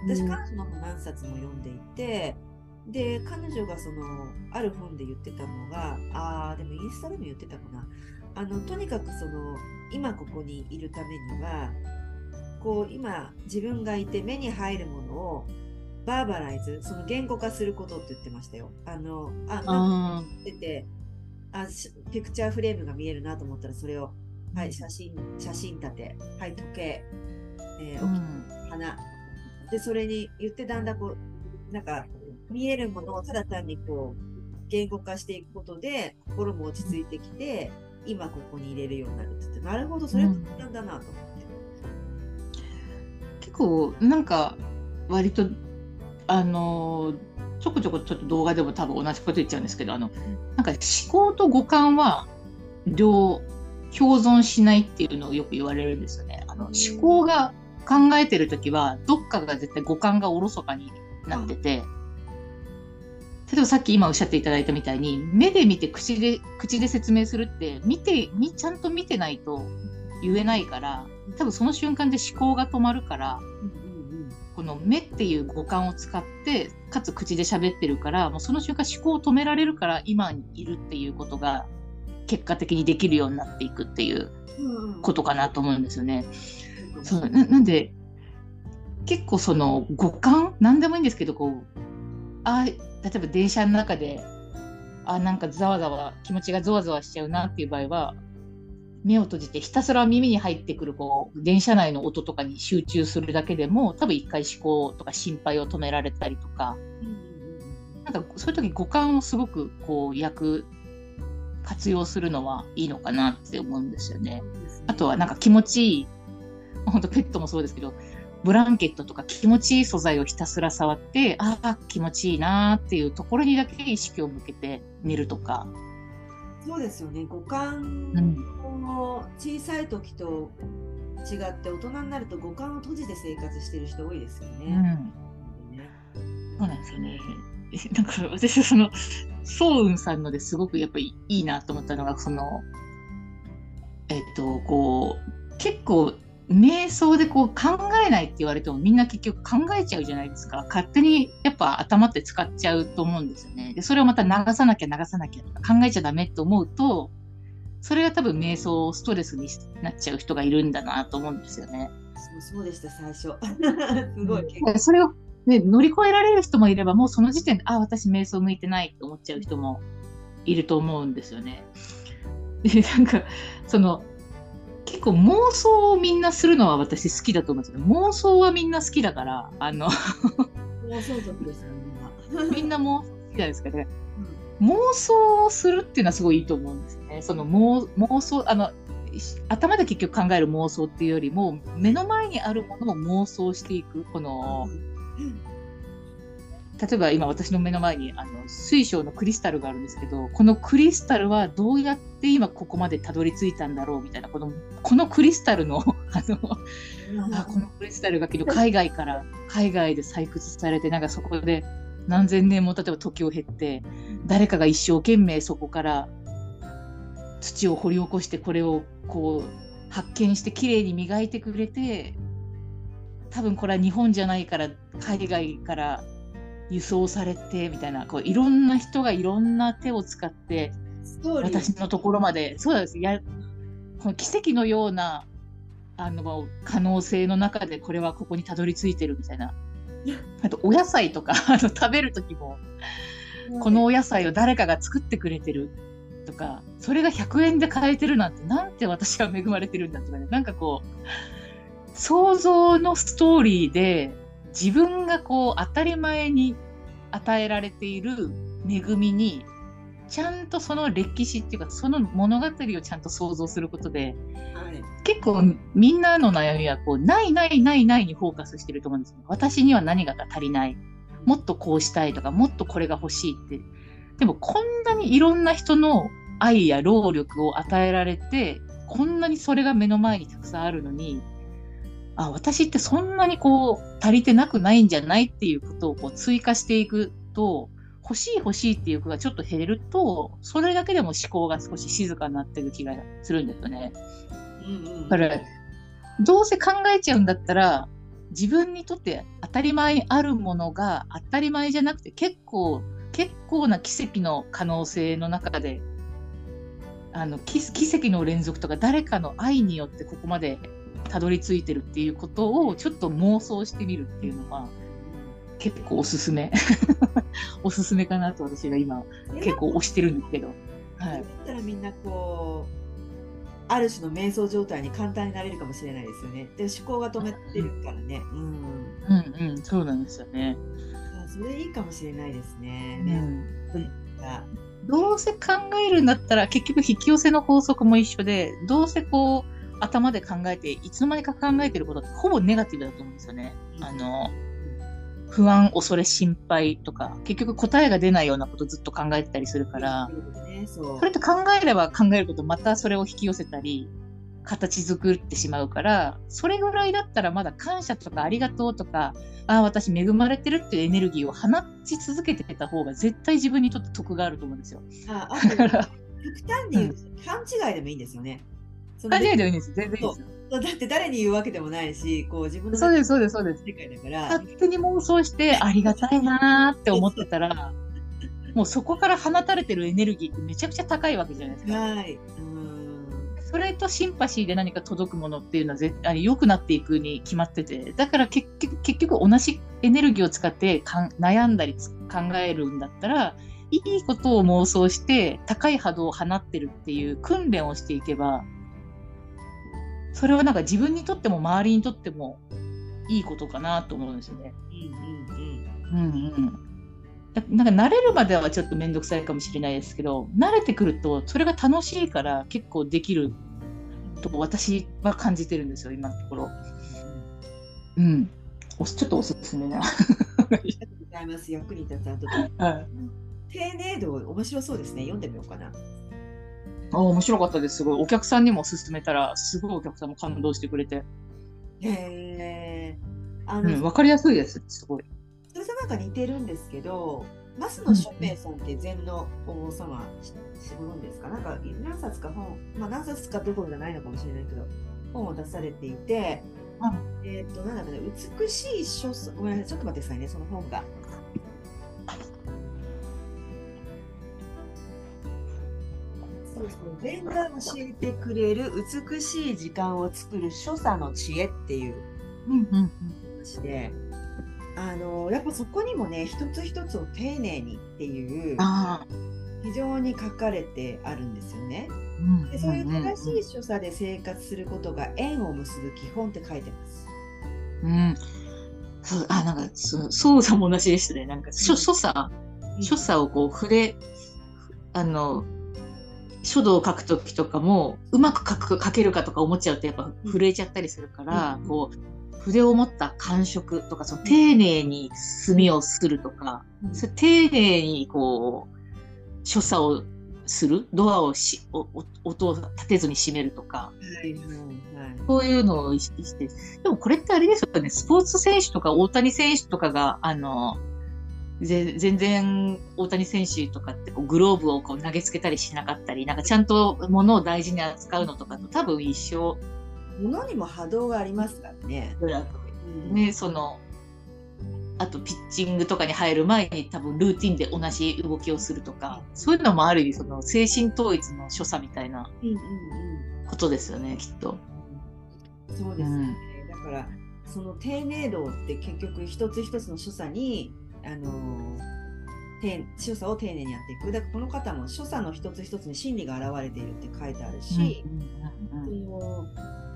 [0.05, 2.35] 私、彼女の本何冊も読んでいて、
[2.87, 7.87] で、彼女がその、ある本で言ってたのが、ああ、でもインスタでも言ってたかな。
[8.35, 9.57] あの、とにかくその、
[9.91, 11.71] 今ここにいるためには、
[12.61, 15.47] こう、今、自分がいて目に入るものを、
[16.05, 18.71] バーバライズ、その言語化することって言ってましたよ。
[18.85, 20.85] あの、あ、なんか言ってて、
[21.51, 21.65] あ、
[22.11, 24.11] ピクチャーフレームが見えるなと思ったら、それを、
[24.53, 27.03] はい、写真、写真立て、はい、時計、
[27.81, 28.97] えー、うん、花。
[29.71, 31.15] で、それに言ってだんだんこ
[31.69, 32.05] う、なんか、
[32.51, 37.71] 見えるものをただ単にこう、言語化していくことで、心も落ち着いてきて、
[38.05, 41.45] 今ここに入れるようになるって言って、なるほど、それとなんだなと思って。
[43.33, 44.55] うん、結構、なんか、
[45.09, 45.47] 割と
[46.27, 47.13] あの
[47.59, 50.11] ちょこちょこちょっと動画でも多分同じこと言っちゃうんですけどあの
[50.55, 50.79] なんか思
[51.11, 52.27] 考と五感は
[52.87, 53.41] 両
[53.97, 56.43] 共存しないっていうのをよく言われるんですよね。
[56.47, 57.53] あの思考が
[57.87, 60.91] 考えてる時はどっかが絶対五感がおろそかに
[61.27, 61.83] なってて、
[63.51, 69.65] 例えばさっき今おっしゃっていただいたみたいに目で見て口で口で説明するって見てみちゃんと見てないと
[70.21, 71.05] 言えないから
[71.37, 73.39] 多分その瞬間で思考が止まるから
[74.55, 81.65] この目っていう五感を使ってかつ口で喋ってるからもうその瞬間思考を止められるから今にいるっていうことが
[82.27, 84.31] 結果的にできるようになっていくっていう
[85.01, 86.25] ことかなと思うんですよね。
[87.03, 87.93] そうななんで
[89.05, 91.63] 結構その五感何でもいいんですけどこう
[92.45, 92.73] あ例
[93.13, 94.23] えば電車の中で
[95.05, 98.15] あなんかざわざわ気持ちがゾワゾワしちゃうなっていう場合は
[99.05, 106.75] 目を閉じてひたすら耳に入ってくるこう電車内の音とかに集中するだけでも多分一回思考とか心配を止められたりとか、
[108.03, 110.65] なんかそういう時五感をすごくこう役
[111.63, 114.41] 活用するのはいいのかなって思うんですよね。
[114.87, 116.07] あとはなんか気持ちいい
[116.87, 117.93] 本当ペットもそうですけど
[118.43, 125.67] ブランケットとか気持ちいい素材をひたすら触ってああ気持ちいいなっていうところにだけ意識を向けて寝るとか。
[126.65, 130.51] そうですよね五感の小さい時と
[131.31, 134.65] 違って大人になると五感を閉じて生活してる人多いですよね。
[136.15, 137.19] うん、そうなんですよね。
[137.93, 138.89] なんか私はその
[139.43, 142.61] ソウンさんのですごくやっぱりいいなと思ったのがその
[144.09, 145.15] えっとこ
[145.53, 146.13] う結構
[146.49, 150.63] 瞑想でこう考えないって言われてもみんな結局考えちゃうじゃないですか。
[150.67, 153.73] 勝手にやっぱ頭って使っちゃうと思うんですよね。
[153.73, 157.09] でそれをまた流さなきゃ流さなきゃ考えちゃダメと思うと
[157.81, 159.47] それが多分瞑想ストレスに
[159.81, 161.89] なっちゃう人がいるんだなと思うんですよね。
[162.39, 163.33] そうでした最初。
[164.17, 165.13] すごい、それを、
[165.45, 169.81] ね、乗り越えられる人もいればもうその時点であ私瞑想向いてないと思っちゃう人も
[170.45, 171.63] いると思うんですよね。
[172.63, 173.23] でなんか
[173.67, 174.03] その
[174.85, 181.71] 結構妄想をみんなするのは私好きだと思うんですけど妄想はみんな好きだからあの妄想族ですよ
[182.31, 182.55] みんな。
[182.55, 183.87] みんな妄想好きなんですけどね、
[184.59, 187.21] うん、妄想をするっていうのはすごいいいと思うんですね。
[187.21, 188.71] その妄妄想あの
[189.47, 194.67] 頭で結局考える妄想っていうよりも目の前にあるものを妄想していくこの、
[195.17, 195.54] うん
[196.79, 204.51] 例えば今私の目の前にあの水晶のクリスタルがあるんですけどこのクリスタルはどうやって今ここまでたどり着いたんだろうみたいなこの
[204.83, 205.79] このクリスタルの
[206.11, 211.63] あのあこのクリスタルがけど海外から海外で採掘されてなんかそこで
[212.07, 213.81] 何千年も例えば時を経って
[214.27, 216.09] 誰かが一生懸命そこから
[217.39, 222.13] 土を掘り起こしてこれをこう発見してきれいに磨いてくれて
[223.29, 226.03] 多分これは日本じゃないから海外から
[226.69, 230.71] 輸送されてみたいなこういろんな人がいろんな手を使って
[231.23, 232.97] 私のところまでそうです。
[232.99, 233.19] や
[233.99, 235.25] この奇跡のような
[235.97, 239.53] あの可能性の中でこれはここにたどり着いてるみたいな。
[240.43, 242.57] あとお野菜とか あの食べる時も
[243.61, 245.71] このお野菜を誰かが作ってくれてる
[246.27, 250.27] とかそれが100円で買えてるなんてなんて私は恵まれてるんだとかね。
[250.29, 254.13] なんかこう想像のストーリーで
[254.59, 256.55] 自分がこう当たり前に
[257.11, 258.31] 与えられている
[258.67, 259.45] 恵みに
[260.07, 264.15] ちゃんとその歴史っていうかその物語をちゃんと想像することで、
[264.53, 269.17] はい、結構みんなの悩みはこうないないないないにフォーカスしてると思うんですよ。
[269.27, 270.77] 私には何が足りない。
[271.25, 273.59] もっとこうしたいとかもっとこれが欲しいって。
[274.19, 281.21] でもこんなにいろんな人の愛や労力を与えられてこんなにそれが目の前にたくさんあるのに
[282.15, 287.69] あ私ってそんなにこう足りてなくないんじゃないっていうことをこう追加していくと
[288.03, 293.91] 欲しい欲しいっていう句がちょっと減るとそれだけでも思考が少し静かになってる気がするんですよね。
[294.65, 295.41] うんうん、だから
[296.19, 297.87] どうせ考えちゃうんだったら
[298.29, 305.81] 自分にとって当たり前にあるものが当たり前じゃなくて結構結構な奇跡の可能性の中で
[307.11, 310.59] あの奇跡の連続とか誰かの愛によってここまで
[311.09, 314.67] たどり着いてるっていうことをちょっと妄想してみるっていうのは
[315.59, 316.51] 結構おすすめ
[317.63, 319.03] おすすめかなと私が今
[319.35, 320.47] 結構推してるんですけど。
[320.97, 322.85] はい、だったらみんなこう
[323.67, 326.47] ある種の瞑想状態に簡単になれるかもしれないですよね。
[326.55, 328.21] で思考が止めてるからね。
[328.31, 328.39] うん、
[329.41, 330.57] うん、うんそうなんですよね。
[331.27, 333.01] それいいかもしれないですね。
[333.73, 333.91] うん、
[334.87, 335.39] どうせ考
[335.85, 339.54] えるんだったら結局引き寄せの法則も一緒でどうせこう
[339.85, 343.55] 頭で考えて、いつの間にか考えてることってほぼネガティブだと思うんですよね。
[343.81, 344.29] あの、
[345.29, 350.09] 不安、恐れ、心配とか、結局答えが出ないようなことずっと考えてたりするから、
[350.67, 353.89] それって考えれば考えることまたそれを引き寄せたり、
[354.45, 359.13] 形作ってしまうからそれぐらいだったらまだ感謝とかありがとうとか
[359.47, 361.47] ああ私恵まれてるっていうエネルギーを放
[361.83, 364.81] ち続けてた方が絶対自分にとって得があると思うんですよ。
[365.09, 365.89] ああだから
[366.25, 368.43] 極端に言うと、勘違いでもいいんですよね。
[369.05, 373.63] その感じでもいいんです全然いいですだって誰に言うわけでもないし、こう自分のそうですそうですそうです。
[373.65, 377.73] 世界だから、勝手に妄想してありがたいなーって思ってたら
[378.53, 381.73] もうそこから放たれてるエネルギーってめちゃくちゃ高いわけじゃないですか。
[381.73, 382.17] はい。
[382.39, 382.65] うん。
[383.41, 393.35] それとシンパシーで何か届くものっていうのは絶対良くなっていくに決まっててだから結局結局同じエネルギーを使ってかん悩んだりつ考えるんだったら
[393.71, 398.43] いいことを妄想して高い波動を放ってるっていう訓練をしていけば
[400.15, 402.39] それはなんか自分にとっても周りにとっても
[403.09, 404.53] いいことかなと思うんですよね。
[404.71, 406.35] うんうんうん。
[406.37, 406.59] うんうん
[407.35, 413.33] だなんか慣れるまではちょっと面倒くさいかもしれないですけど慣れてくるとそれが楽しいから結構できる
[414.21, 416.49] と私は感じてるんですよ今のところ。
[417.97, 418.29] うん、
[418.79, 419.79] おちょっとおすすめな。
[419.79, 419.81] あ
[420.63, 421.51] りがとうございます。
[421.51, 422.27] 役に立つ後で。
[422.57, 422.87] はい、
[423.51, 425.01] 丁寧度面白そうですね。
[425.01, 425.71] 読んでみようかな。
[426.95, 427.77] あ面白かったです。
[427.77, 428.01] すごい。
[428.01, 431.03] お客さんにも勧めたらすごいお客さんも感動してくれて、
[431.81, 432.97] へえ。
[433.45, 434.61] あの、うん、分かりやすいです。
[434.67, 435.03] すごい。
[435.51, 437.25] それとなんか似てるんですけど、
[437.59, 441.29] 増野書平さんって禅の王様し知るんですか？
[441.29, 444.65] なんか何冊か本、まあ何冊かどころじゃないのかもしれないけど、
[445.13, 446.41] 本を出されていて、
[447.23, 447.99] えっ、と、なんだろうね、
[448.39, 450.83] 美しい書さ、ごめんなさい、ちょっと待ってくださいね、その本が。
[456.55, 458.71] そうそう、禅が教えてくれる
[459.11, 461.95] 美しい時間を作る所作の知恵っていう。
[462.47, 462.91] うんうん
[463.45, 463.91] 話で、
[464.75, 469.05] あのやっぱそこにもね一つ一つを丁寧にっていうあ
[469.63, 471.87] 非常に書かれてあるんですよね。
[472.19, 477.07] ーでそういう正しい所作で生活することが縁を結ぶ基本って書いてます。
[477.83, 478.15] うん、
[479.03, 481.25] そうあなんかそ操作も同じでしたね。
[481.25, 482.13] なんか所所作。
[482.81, 483.95] 所作をこう筆
[484.91, 485.45] あの
[486.45, 491.67] 書道を書く時とかもうまく書く書けるかとか思っちゃうとやっぱ震えちゃったりするから、うん。
[491.67, 500.03] こう筆を持った感触とかその丁寧に墨をするとか、それ丁寧にこう所作を
[500.45, 501.61] するドアをし
[502.23, 503.93] 音を立てずに閉めるとかは
[504.23, 504.47] いはいはい。
[505.27, 506.47] そういうのを意識して。
[506.83, 507.89] でもこれってあれですよね。
[507.89, 510.81] スポーツ選手とか大谷選手とかがあのぜ
[511.61, 519.57] 全然大谷選手とかってこうグローブをこう投げつけたりしなかったりなんかちゃんと物を大事に扱うのとかと多分一緒
[520.19, 522.15] 物にも波動がありますからね。
[523.11, 523.79] ねその
[524.97, 532.57] あとピッチングとかに入る前に多分ルーティンで同じ動きをするとかそういうのもある意味その精神統一の所作みたいなうんうん
[533.49, 534.57] ことですよねきっと。
[535.69, 535.77] うん。
[535.77, 536.35] そうですよね。
[536.69, 537.07] だから
[537.45, 540.73] その丁寧度って結局一つ一つの所作に
[541.05, 541.77] あの
[542.61, 544.11] 丁所作を丁寧にやっていく。
[544.11, 548.03] だからこの方も所作の一つ一つに真理が現れているって書いてあるし。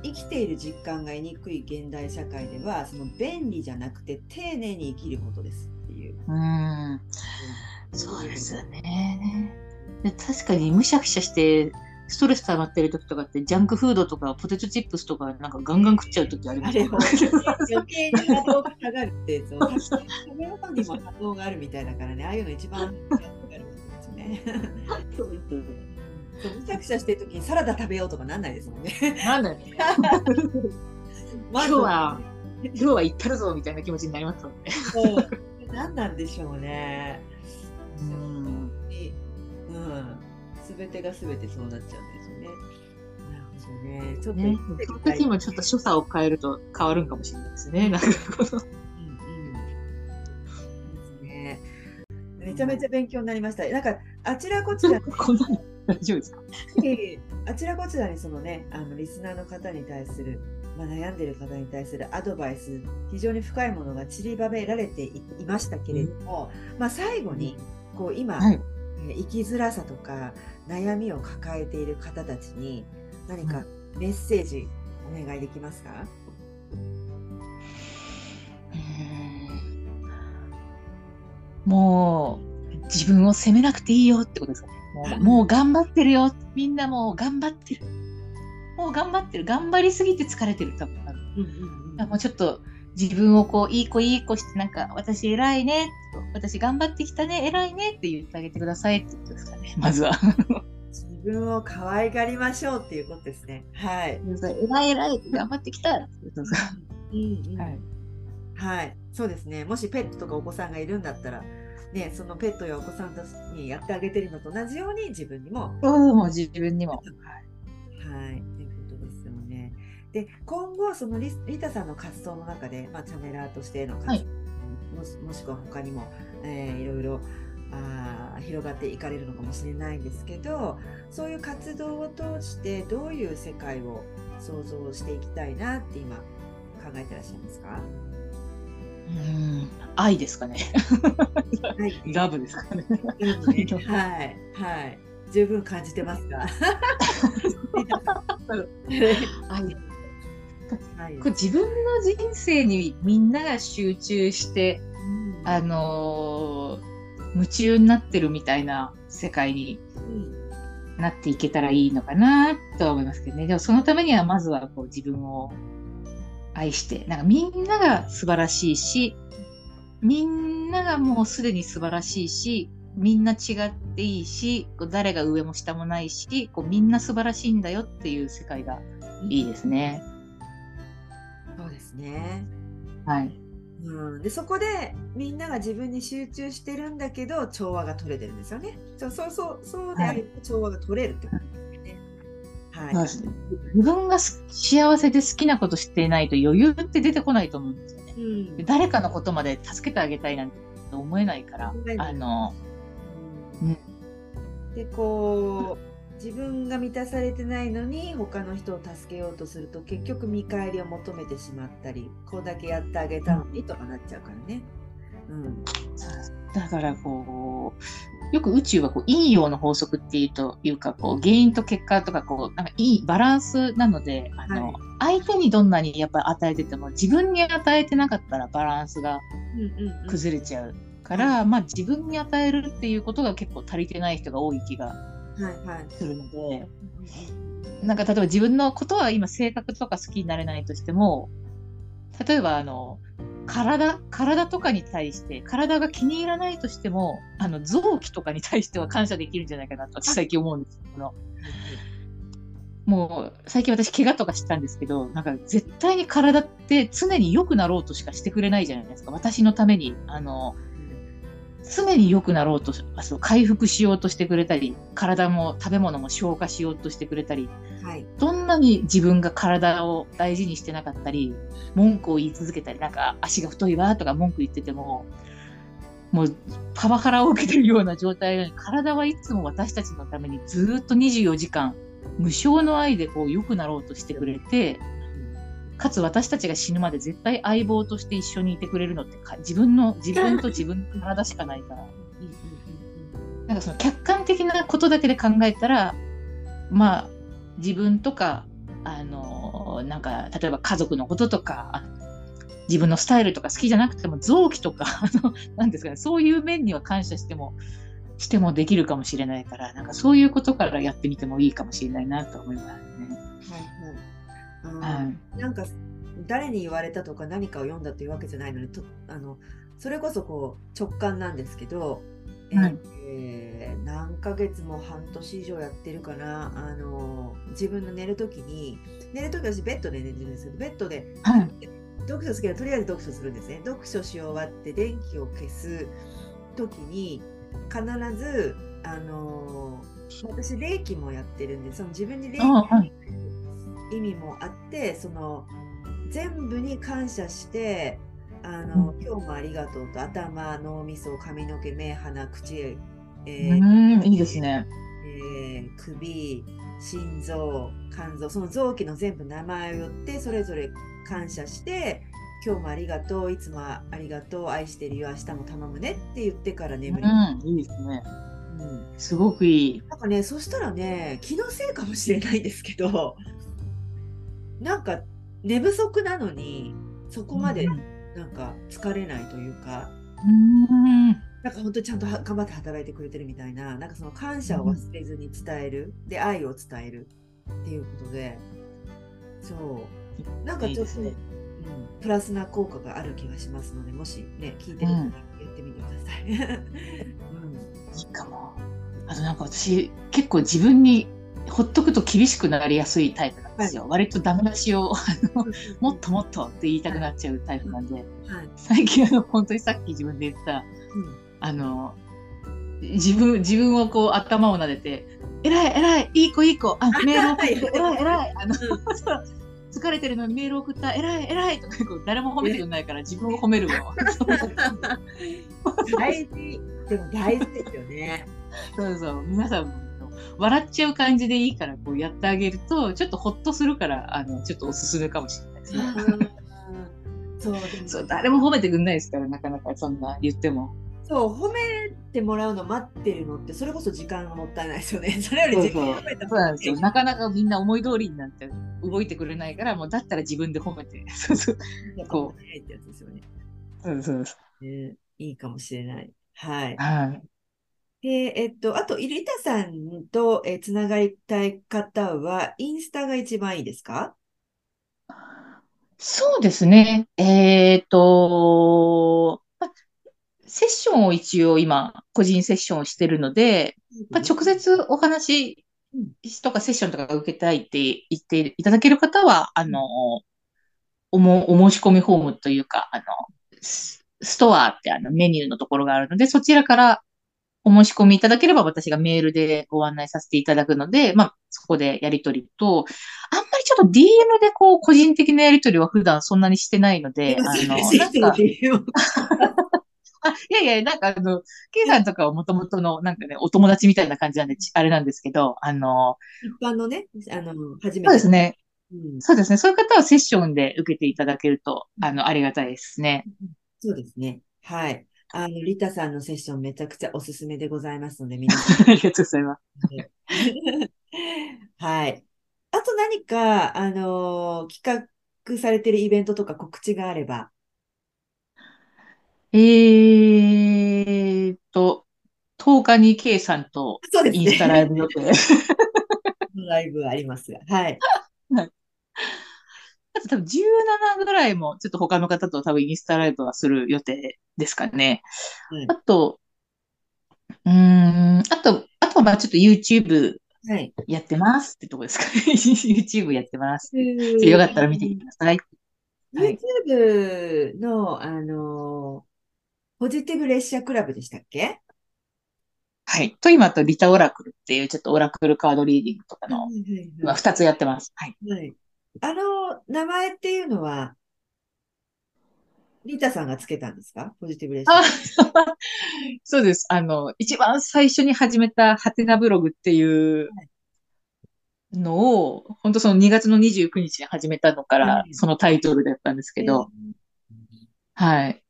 [0.01, 6.15] 生きている実感が得にくい現代社会ではその便利じゃなくて丁寧に生きることですっていう。
[6.27, 7.01] うん
[7.91, 9.51] そうですよね。
[10.03, 11.73] で確かにむしゃくしゃして
[12.09, 24.41] ストレス溜まってる時とかってジャンクフードとかポテトチップスとかなんかガンガン食っちゃう時ありますよあれを余計に波動が下がるってそう食べ物にも波動があるみたいだからねああいうの一番やってあるんですよね。
[25.15, 25.29] そう
[26.61, 28.93] むしゃくしゃしてる時にサラダ食べようとかなんないですもんね。
[29.25, 29.77] なんだよね。
[31.51, 32.19] 今日は
[32.63, 34.71] 今日は行ったるぞみたいな気持ちになりますもんね。
[34.71, 35.29] そう
[35.73, 37.21] 何なんでしょうね。
[37.99, 38.71] うん
[39.69, 40.19] うん、
[40.69, 42.47] すべてがすべてそうなっちゃうんですよね。
[43.31, 44.17] なるほどね。
[44.21, 47.89] ちょっとねもちょっと所作を変えると変わるんかもしれないですね。
[47.89, 48.07] なんか
[48.37, 49.53] このうんうん
[50.93, 51.59] ですね。
[52.37, 53.67] めちゃめちゃ勉強になりました。
[53.67, 56.41] なんかあちらこちら こんなの大丈夫ですか？
[56.77, 60.39] にあちらこちらにそのねあのリスナーの方に対する、
[60.77, 62.79] まあ、悩んでる方に対するアドバイス
[63.11, 67.57] 非常に深いものが散りばめられていいましたけれども、まあ、最後に
[67.97, 68.53] こう今、はい。
[68.53, 68.79] えー
[69.15, 70.33] 生きづらさとか
[70.69, 72.85] 悩みを抱えている方たちに
[73.27, 73.65] 何か
[73.97, 74.67] メッセージ
[75.11, 76.05] お願いできますか、
[81.65, 82.39] も
[82.71, 84.73] う自分を責めなくていいよってことですかね。
[84.93, 86.31] もうもう頑張ってるよ。
[86.53, 87.81] みんなもう頑張ってる。
[88.77, 89.45] もう頑張ってる。
[89.45, 90.73] 頑張りすぎて疲れてる。
[90.77, 92.61] 多分うんうんうんあもうちょっと
[92.99, 100.11] 自分をこういい子いい子してなんか私偉いねと私頑張ってきたね偉いねって言ってあげてくださいってことですかね まずは。
[100.89, 103.65] 自分を可愛がりましょうっていうことですね。
[103.73, 104.21] はい。
[104.63, 105.95] 偉い偉い頑張ってきた。
[105.95, 107.79] うんうんはい。
[108.55, 109.63] はい、そうですね。
[109.63, 111.43] もしペットとかお子さんがいるんだったら、
[111.93, 116.93] ね、そのペットやお子さんたちにやってあげてるのと同じように自分にも、うん、もう自分にも。
[116.93, 118.58] はい、とい。
[120.11, 124.25] で、今後、そのリリタさんの活動の中で、まあ、チャネラーとしての活動、はい
[124.95, 126.11] もしもしくは他にも、
[126.43, 127.19] えーいろいろ
[127.71, 130.77] あー広がっていかれるのかもしれないんですけど、
[131.11, 134.03] そういう活動を通して、どういう世界を
[134.39, 136.21] 想像していきたいなって今、考
[136.95, 137.79] えてらっしゃいますか？
[139.09, 140.57] うん、愛ですかね。
[141.77, 142.01] はい。
[142.13, 142.83] ラブですかね。
[143.87, 144.99] はい、はい。
[145.31, 146.45] 十分感じてますか？
[149.49, 149.77] 愛
[150.97, 151.67] はいこれ自分の
[152.01, 154.81] 人生にみんなが集中して、
[155.43, 156.89] うんあのー
[157.35, 160.49] 夢中になってるみたいな世界にうん
[160.97, 163.47] なっていけたらいいのかなとは思いますけどね。
[163.47, 165.51] でもそのためにはまずはこう自分を
[166.53, 169.15] 愛して、なんかみんなが素晴らしいし、
[170.01, 178.79] みんながもうすでに素晴らしいし、みんな違っていいし、誰が上も下もないし、こうみんな素晴らしいんだよっていう世界が
[179.29, 180.01] いいですね。
[181.91, 182.45] ですね。
[183.05, 183.31] はい。
[183.83, 188.77] うん、でそこでみんなが自分に集中してるんだけど調和が取れてるんですよね。
[188.97, 191.97] そうそうそうそうであれば調和が取れるってことですよね。
[192.71, 192.93] はい。
[192.93, 193.31] そうですね。
[193.75, 198.13] 自分がす幸せで好きなことしていないと余裕って出てこないと思うんですよね。
[198.17, 200.57] うんで誰かのことまで助けてあげたいなんて
[200.91, 202.53] 思えないからあの、
[203.61, 203.77] うん
[204.75, 205.88] でこう
[206.21, 214.61] 自分が満たされてないのに他の人を助けようとすると結局見返りを求めてしまったりこうだけやってあげたのにとかなっちゃうからね。
[215.29, 215.63] うん。
[216.53, 217.73] だからこ
[218.31, 229.19] う、よく宇宙はこう陰陽の法則っていうというか、こう原因と結果とかこう、なんかいいバランスなので、あの、相手にどんなにやっぱり与えてても自分に与えてなかったらバランスが
[230.07, 234.95] 崩れちゃうから、まあ自分に与えるっていうことが結構足りてない人が多い気が
[235.43, 235.85] はいはい。
[235.89, 236.67] するので、
[237.83, 241.29] なんか例えば自分のことは今性格とか好きになれないとしても、
[242.27, 242.99] 例えばあの、
[243.45, 250.81] 体、体とかに対して、体が気に入らないとしても、あの、臓器とかに対しては感謝できるんじゃないかなと私最近思うんですよ。
[250.93, 251.13] この
[252.85, 259.11] もう、最近私怪我とかしたんですけど、なんか絶対に体って常に良くなろうとしかしてくれないじゃないですか。
[259.11, 260.55] 私のために、あの、
[261.69, 262.73] 常に良くなろうと
[263.19, 267.47] 回復しようとしてくれたり、体も食べ物も消化しようとしてくれたり、
[267.83, 268.05] はい。
[268.17, 271.33] どんなに自分が体を大事にしてなかったり、
[271.75, 275.05] 文句を言い続けたり、なんか足が太いわとか文句言ってても、
[276.11, 276.35] もう
[276.73, 281.75] パワハラを受けてるような状態なのに、体はいつも私たちのためにずーっと24時間、
[282.17, 284.79] 無償の愛でこう良くなろうとしてくれて、
[285.79, 291.87] かつ私たちが死ぬまで絶対相棒として一緒にいてくれるのってか自分の、自分と 自分の体しかないから。
[293.47, 295.95] なんかその客観的なことだけで考えたら、
[296.69, 297.09] まあ、
[297.57, 298.45] 自分とか、
[298.83, 301.83] あの、なんか、例えば家族のこととか、あ
[302.67, 307.55] 自分のスタイルとか好きじゃなくても、臓器とか、 あの、なんですかね、そういう面には感謝しても、
[308.17, 312.73] してもできるかもしれないから、なんかそういうことからやってみてもいいかもしれないなと思いますね。
[313.49, 314.08] はいはい。
[314.63, 315.65] あはなんか
[316.27, 319.37] 誰に言われたとか何かを読んだというわけじゃないのでとあの
[319.77, 322.01] それこそこう直感なんですけど、
[322.51, 322.77] えーはい。
[323.07, 328.77] えー何ヶ月も半年以上やってるかなあの自分の寝るときに
[329.13, 331.49] 寝るとき私ベッドで寝てるんですけどベッドではい。
[332.07, 333.61] 読書好きならとりあえず読書するんですね。
[333.65, 335.87] 読書し終わって電気を消す
[336.55, 337.21] 時に
[337.69, 337.83] 必
[338.17, 339.83] ずあの
[340.27, 342.91] 私霊気もやってるんでその自分に霊気あはい
[343.91, 345.45] 意味もあってその
[346.09, 347.99] 全部に感謝して
[348.43, 352.77] あの、うん今日もありがとうと頭脳みそ髪の毛目鼻口、
[353.25, 354.67] えうーん、いいですね。
[355.05, 356.43] えー首
[356.79, 360.69] 心臓肝臓その臓器の全部名前を言ってそれぞれ
[361.07, 362.03] 感謝して
[362.45, 368.03] 今日もありがとういつもありがとう愛してるよ明日も頼むねって言ってから眠りうん、いいですね。
[368.59, 369.81] うんすごくいい。
[369.89, 373.15] なんかね、そしたらね、気のせいかもしれないんですけど、
[374.59, 375.01] なんか
[375.43, 376.75] 寝不足なのに、
[377.09, 377.99] そこまでうん。
[378.15, 379.89] なんか疲れないというか、
[380.25, 381.11] うん。
[381.43, 387.07] なんか本当にちゃんとは頑張って働いてくれてるみたいな、なんかその感謝を忘れずに伝える、で、愛を伝える
[387.61, 388.37] っていうことで、
[389.41, 389.87] そ
[390.43, 391.13] う、なんかちょっと、ね。
[391.59, 395.09] うん、プラスな効果がある気がしますので、もしね、聞いてる方、や
[395.51, 396.23] ってみてください。
[397.33, 397.53] うん。
[397.97, 398.53] いいかも。
[399.07, 401.07] あとなんか私、結構自分に
[401.49, 403.85] ほっとくと厳しくなりやすいタイプですよ。
[403.87, 404.99] 割とダメ出しを、あ
[405.35, 405.45] の、
[405.79, 408.05] もっともっとって言いたくなっちゃうタイプなんで、はい。
[408.55, 410.63] 最近あの、本当にさっき自分で言った、うん
[411.41, 411.95] あの、
[412.81, 415.05] 自分、自分をこう頭を撫でて、
[415.43, 418.55] 偉い偉いいい子いい子あ、メール送って、偉い偉いあの、
[419.71, 423.73] 疲れてるのにメール送った、偉い偉いとか誰も褒めてくれないから自分を褒めるの。
[425.97, 426.61] 大事。
[426.89, 428.27] でも大事ですよね。
[428.75, 429.73] そうそう、皆さんも
[430.39, 435.83] 笑っちゃう感じでいいからこうやってあげると、ちょっとほっとするから、あの、ちょっとおすすめかもしれないですね。
[437.39, 440.73] そう、でもそう、誰も褒めてくれないですから、なかなかそんな言っても。
[441.03, 445.09] そう、褒めてもらうの待ってるのって、それこそ時間がもったいないですよね。
[445.23, 446.79] それより時間を褒めたそうなんですよ。
[446.79, 448.49] なかなかみんな思い通りになって
[448.83, 451.03] 動いてくれないから、もうだったら自分で褒めて。
[451.09, 451.57] そうそう。
[452.07, 452.39] こう。
[452.39, 453.21] ってやつですよね。
[453.83, 454.65] そうそうそう。
[454.65, 456.11] ねいいかもしれない。
[456.35, 456.77] はい。
[456.77, 457.21] はい。
[458.01, 464.15] で、えっと、あと、イリタさんと、えーつながりたい方は、インスタが一番いいですか？
[465.97, 467.09] そうですね。
[467.17, 469.69] えっと、ま
[470.47, 473.75] セッションを一応今、個人セッションをしてるので、
[474.09, 475.65] まあ、直接お話
[476.41, 479.81] とかセッションとか受けたいって言っていただける方は、あの、
[481.11, 483.03] おも、お申し込みフォームというか、あの、
[483.61, 487.01] スストアってあのメニューのところがあるので、そちらから
[487.63, 492.85] お申し込みいただければ私がメールでご案内させていただくので、まあ、そこでやり取りと、
[493.31, 498.35] あんまりちょっと DM でこう、個人的なやり取りは普段そんなにしてないので、あの、 なんか、
[500.21, 501.41] あ、いやいや、なんかあの、
[501.71, 506.17] ケイさんとかはもともとの、なんかね、お友達みたいな感じなんで、ちあれなんですけど、あの、
[506.61, 508.09] 一般のね、あの、初めて。
[508.09, 508.57] そうですね。
[508.91, 509.57] うんそうですね。
[509.57, 513.23] そういう方はセッションで受けていただけると、あの、ありがたいですね。
[513.79, 514.41] そうですね。
[514.63, 515.05] はい。
[515.31, 518.89] あの、リタさんのセッションめちゃくちゃおすすめでございますので、 皆さん。
[518.89, 519.79] ありがとうございます。
[521.77, 522.25] はい。
[522.71, 525.09] あと何か、あのー企
[525.45, 527.51] 画されているイベントとか告知があれば。
[529.51, 532.05] えーっと、
[532.57, 535.31] 10日に K さんとインスタライブ予定。
[536.67, 537.59] ライブありますが。
[537.67, 538.03] はい。
[540.19, 545.21] あと多分17ぐらいも、ちょっと他の方と多分インスタライブはする予定ですかね。
[545.69, 546.39] はいあと、
[547.65, 550.93] うーん、あと、あとはまあちょっと YouTube はい。
[551.07, 552.31] やってますってとこですかね。
[552.53, 553.91] YouTube やってます。
[553.97, 555.57] よかったら見てください。
[556.35, 559.29] はい YouTube の、あのー
[559.99, 561.81] ポジティブ列車クラブでしたっけ？
[563.05, 563.35] はい。
[563.41, 568.13] と今とリタオラクルっていうちょっとオラクルカードリーディングとかの、はいはいまあ、はい2つやってます。
[568.15, 568.37] はい。
[568.47, 568.73] はい。
[569.21, 571.15] あの、名前っていうのは、
[573.05, 574.35] リタさんがつけたんですか？
[574.39, 574.99] ポジティブ列車。
[574.99, 575.03] あ
[576.43, 576.85] そうです。
[576.89, 580.49] あの、一番最初に始めたハテナブログっていう
[581.93, 587.53] のを、本当その2月の29日に始めたのからは、いそのタイトルだったんですけど、え
[588.13, 588.63] はい。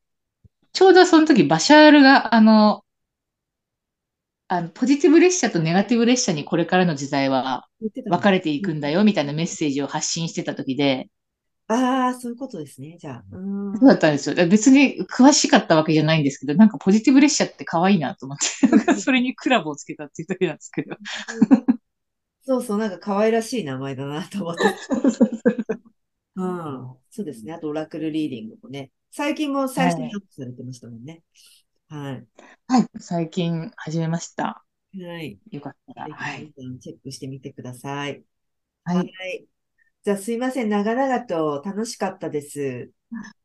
[0.71, 2.83] ちょうどその時、バシャールが、あの、
[4.49, 11.07] あの、ポジティブ列車とネガティブ列車にこれからの時代は分かれていくんだよ、みたいなメッセージを発信してた時で、
[11.67, 12.97] ああ、そういうことですね。
[12.99, 13.23] じゃあ。
[13.31, 14.35] うそうだったんですよ。
[14.47, 20.95] 別に詳しかったわけじゃないんですけど、なんかポジティブ列車って可愛いなと思って、 それにクラブをつけたっていうだけなんですけど。
[22.41, 24.63] そうそう、なんか可愛らしい名前だなと思って。
[26.37, 26.95] うん。
[27.11, 27.53] そうですね。
[27.53, 28.91] あと、オラクルリーディングもね。
[29.11, 31.11] 最近も最初にアップされてましたもんね。
[31.13, 31.21] はい。
[31.89, 32.27] はい。
[32.99, 34.63] 最近始めました。
[34.93, 35.39] はい。
[35.51, 36.07] よかったら。
[36.07, 36.53] ぜはい。
[36.79, 38.23] チェックしてみてください。
[38.85, 39.13] はい。
[40.03, 40.69] じゃあ、すいません。
[40.69, 42.91] 長々と楽しかったです。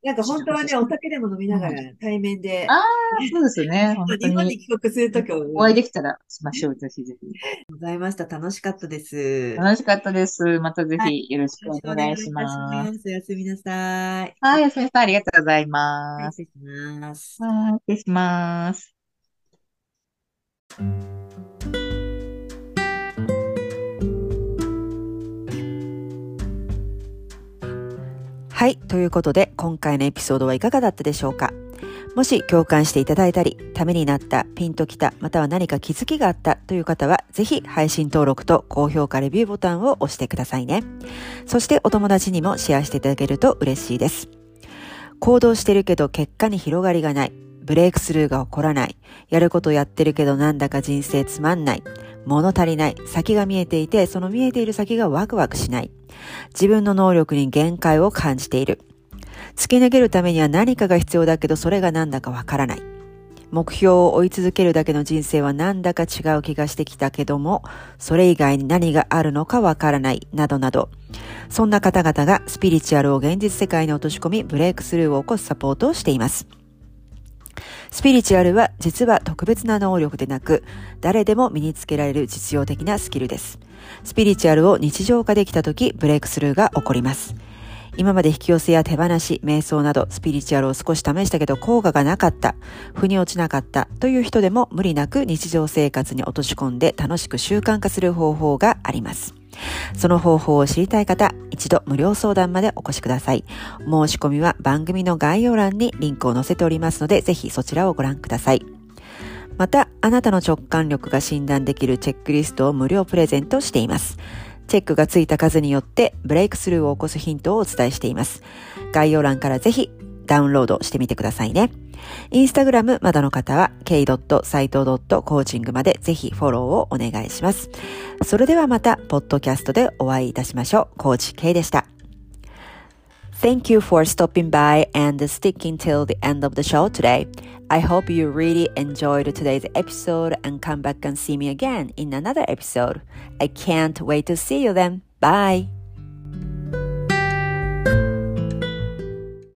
[0.03, 2.85] なんか本当はね、お酒でも飲みながら対面で、ああ、
[3.33, 3.95] そうですね。
[3.97, 4.59] 本当日本にに。
[4.59, 6.77] 帰国するときをお会いできたらしましょう。
[6.77, 7.27] ぜひぜひ。
[7.71, 8.27] ございました。
[8.27, 9.55] 楽しかったです。
[9.57, 10.61] 楽しかったです。
[10.61, 12.47] またぜはひよろしくお願いしま
[12.93, 13.01] す。
[13.07, 14.35] おやすみなさい。
[14.41, 15.03] はい、おやすみなさい。
[15.05, 16.43] ありがとうございます。
[16.43, 17.43] 失礼します。
[17.43, 18.95] はい、失礼します。
[28.55, 28.77] はい。
[28.77, 31.53] ということで、今回のエピソードはいかがだったでしょうか？
[32.15, 40.85] もし共感していただいたり、ためになった、ピンときた、または何か気づきがあったという方は、ぜひ配信登録と高評価レビューボタンを押してくださいね。
[41.47, 44.29] そしてお友達にもシェアしていただけると嬉しいです。
[45.19, 47.33] 行動してるけど結果に広がりがない。
[47.65, 48.97] ブレイクスルーが起こらない。
[49.31, 51.83] やることやってるけどなんだか人生つまんない。
[52.27, 52.97] 物足りない。
[53.07, 55.91] 先が見えていて、その見えている先がワクワクしない。
[56.53, 58.81] 自分の能力に限界を感じている。
[59.57, 62.83] 突き抜けるためには何かが必要だけどそれが何だかわからない。
[63.51, 67.63] 目標を追い続けるだけの人生はなんだか違う気がしてきたけども、
[67.99, 70.91] それ以外に何があるのかわからない、などなど、
[71.49, 76.49] そんな方々がスピリチュアルを現実世界に落とし込み、ブレイクスルーを起こすサポートをしています。
[77.95, 80.65] スピリチュアルは実は特別な能力でなく、
[81.01, 83.61] 誰でも身につけられる実用的なスキルです。
[84.03, 87.37] スピリチュアルを日常化できた時、ブレイクスルーが起こります。
[87.97, 92.57] 今まで引き寄せや手放し、瞑想などスピリチュアルを少し試したけど効果がなかった、
[92.95, 99.37] 腑に落ちなかったという人でも無理なく日常生活に落とし込んで楽しく習慣化する方法があります。
[99.97, 103.45] その方法を知りたい方、一度無料相談までお越しください。
[103.81, 108.65] 申し込みは番組の概要欄にリンクを載せておりますので、ぜひそちらをご覧ください。
[109.57, 114.19] また、あなたの直感力が診断できるチェックリストを無料プレゼントしています。
[114.67, 118.43] チェックがついた数によってブレイクスルーを起こすヒントをお伝えしています。
[118.93, 119.91] 概要欄からぜひ
[120.27, 121.71] ダウンロードしてみてくださいね。
[122.31, 127.71] インスタグラムまだの方は k.saito.coaching までぜひフォローをお願いします。
[128.25, 130.99] それではまた、ポッドキャストでお会いいたしましょう。
[130.99, 131.87] コーチ K でした。
[133.41, 137.27] Thank you for stopping by and sticking till the end of the show today.
[137.69, 142.15] I hope you really enjoyed today's episode and come back and see me again in
[142.15, 143.03] another episode.
[143.41, 145.03] I can't wait to see you then.
[145.21, 145.74] Bye.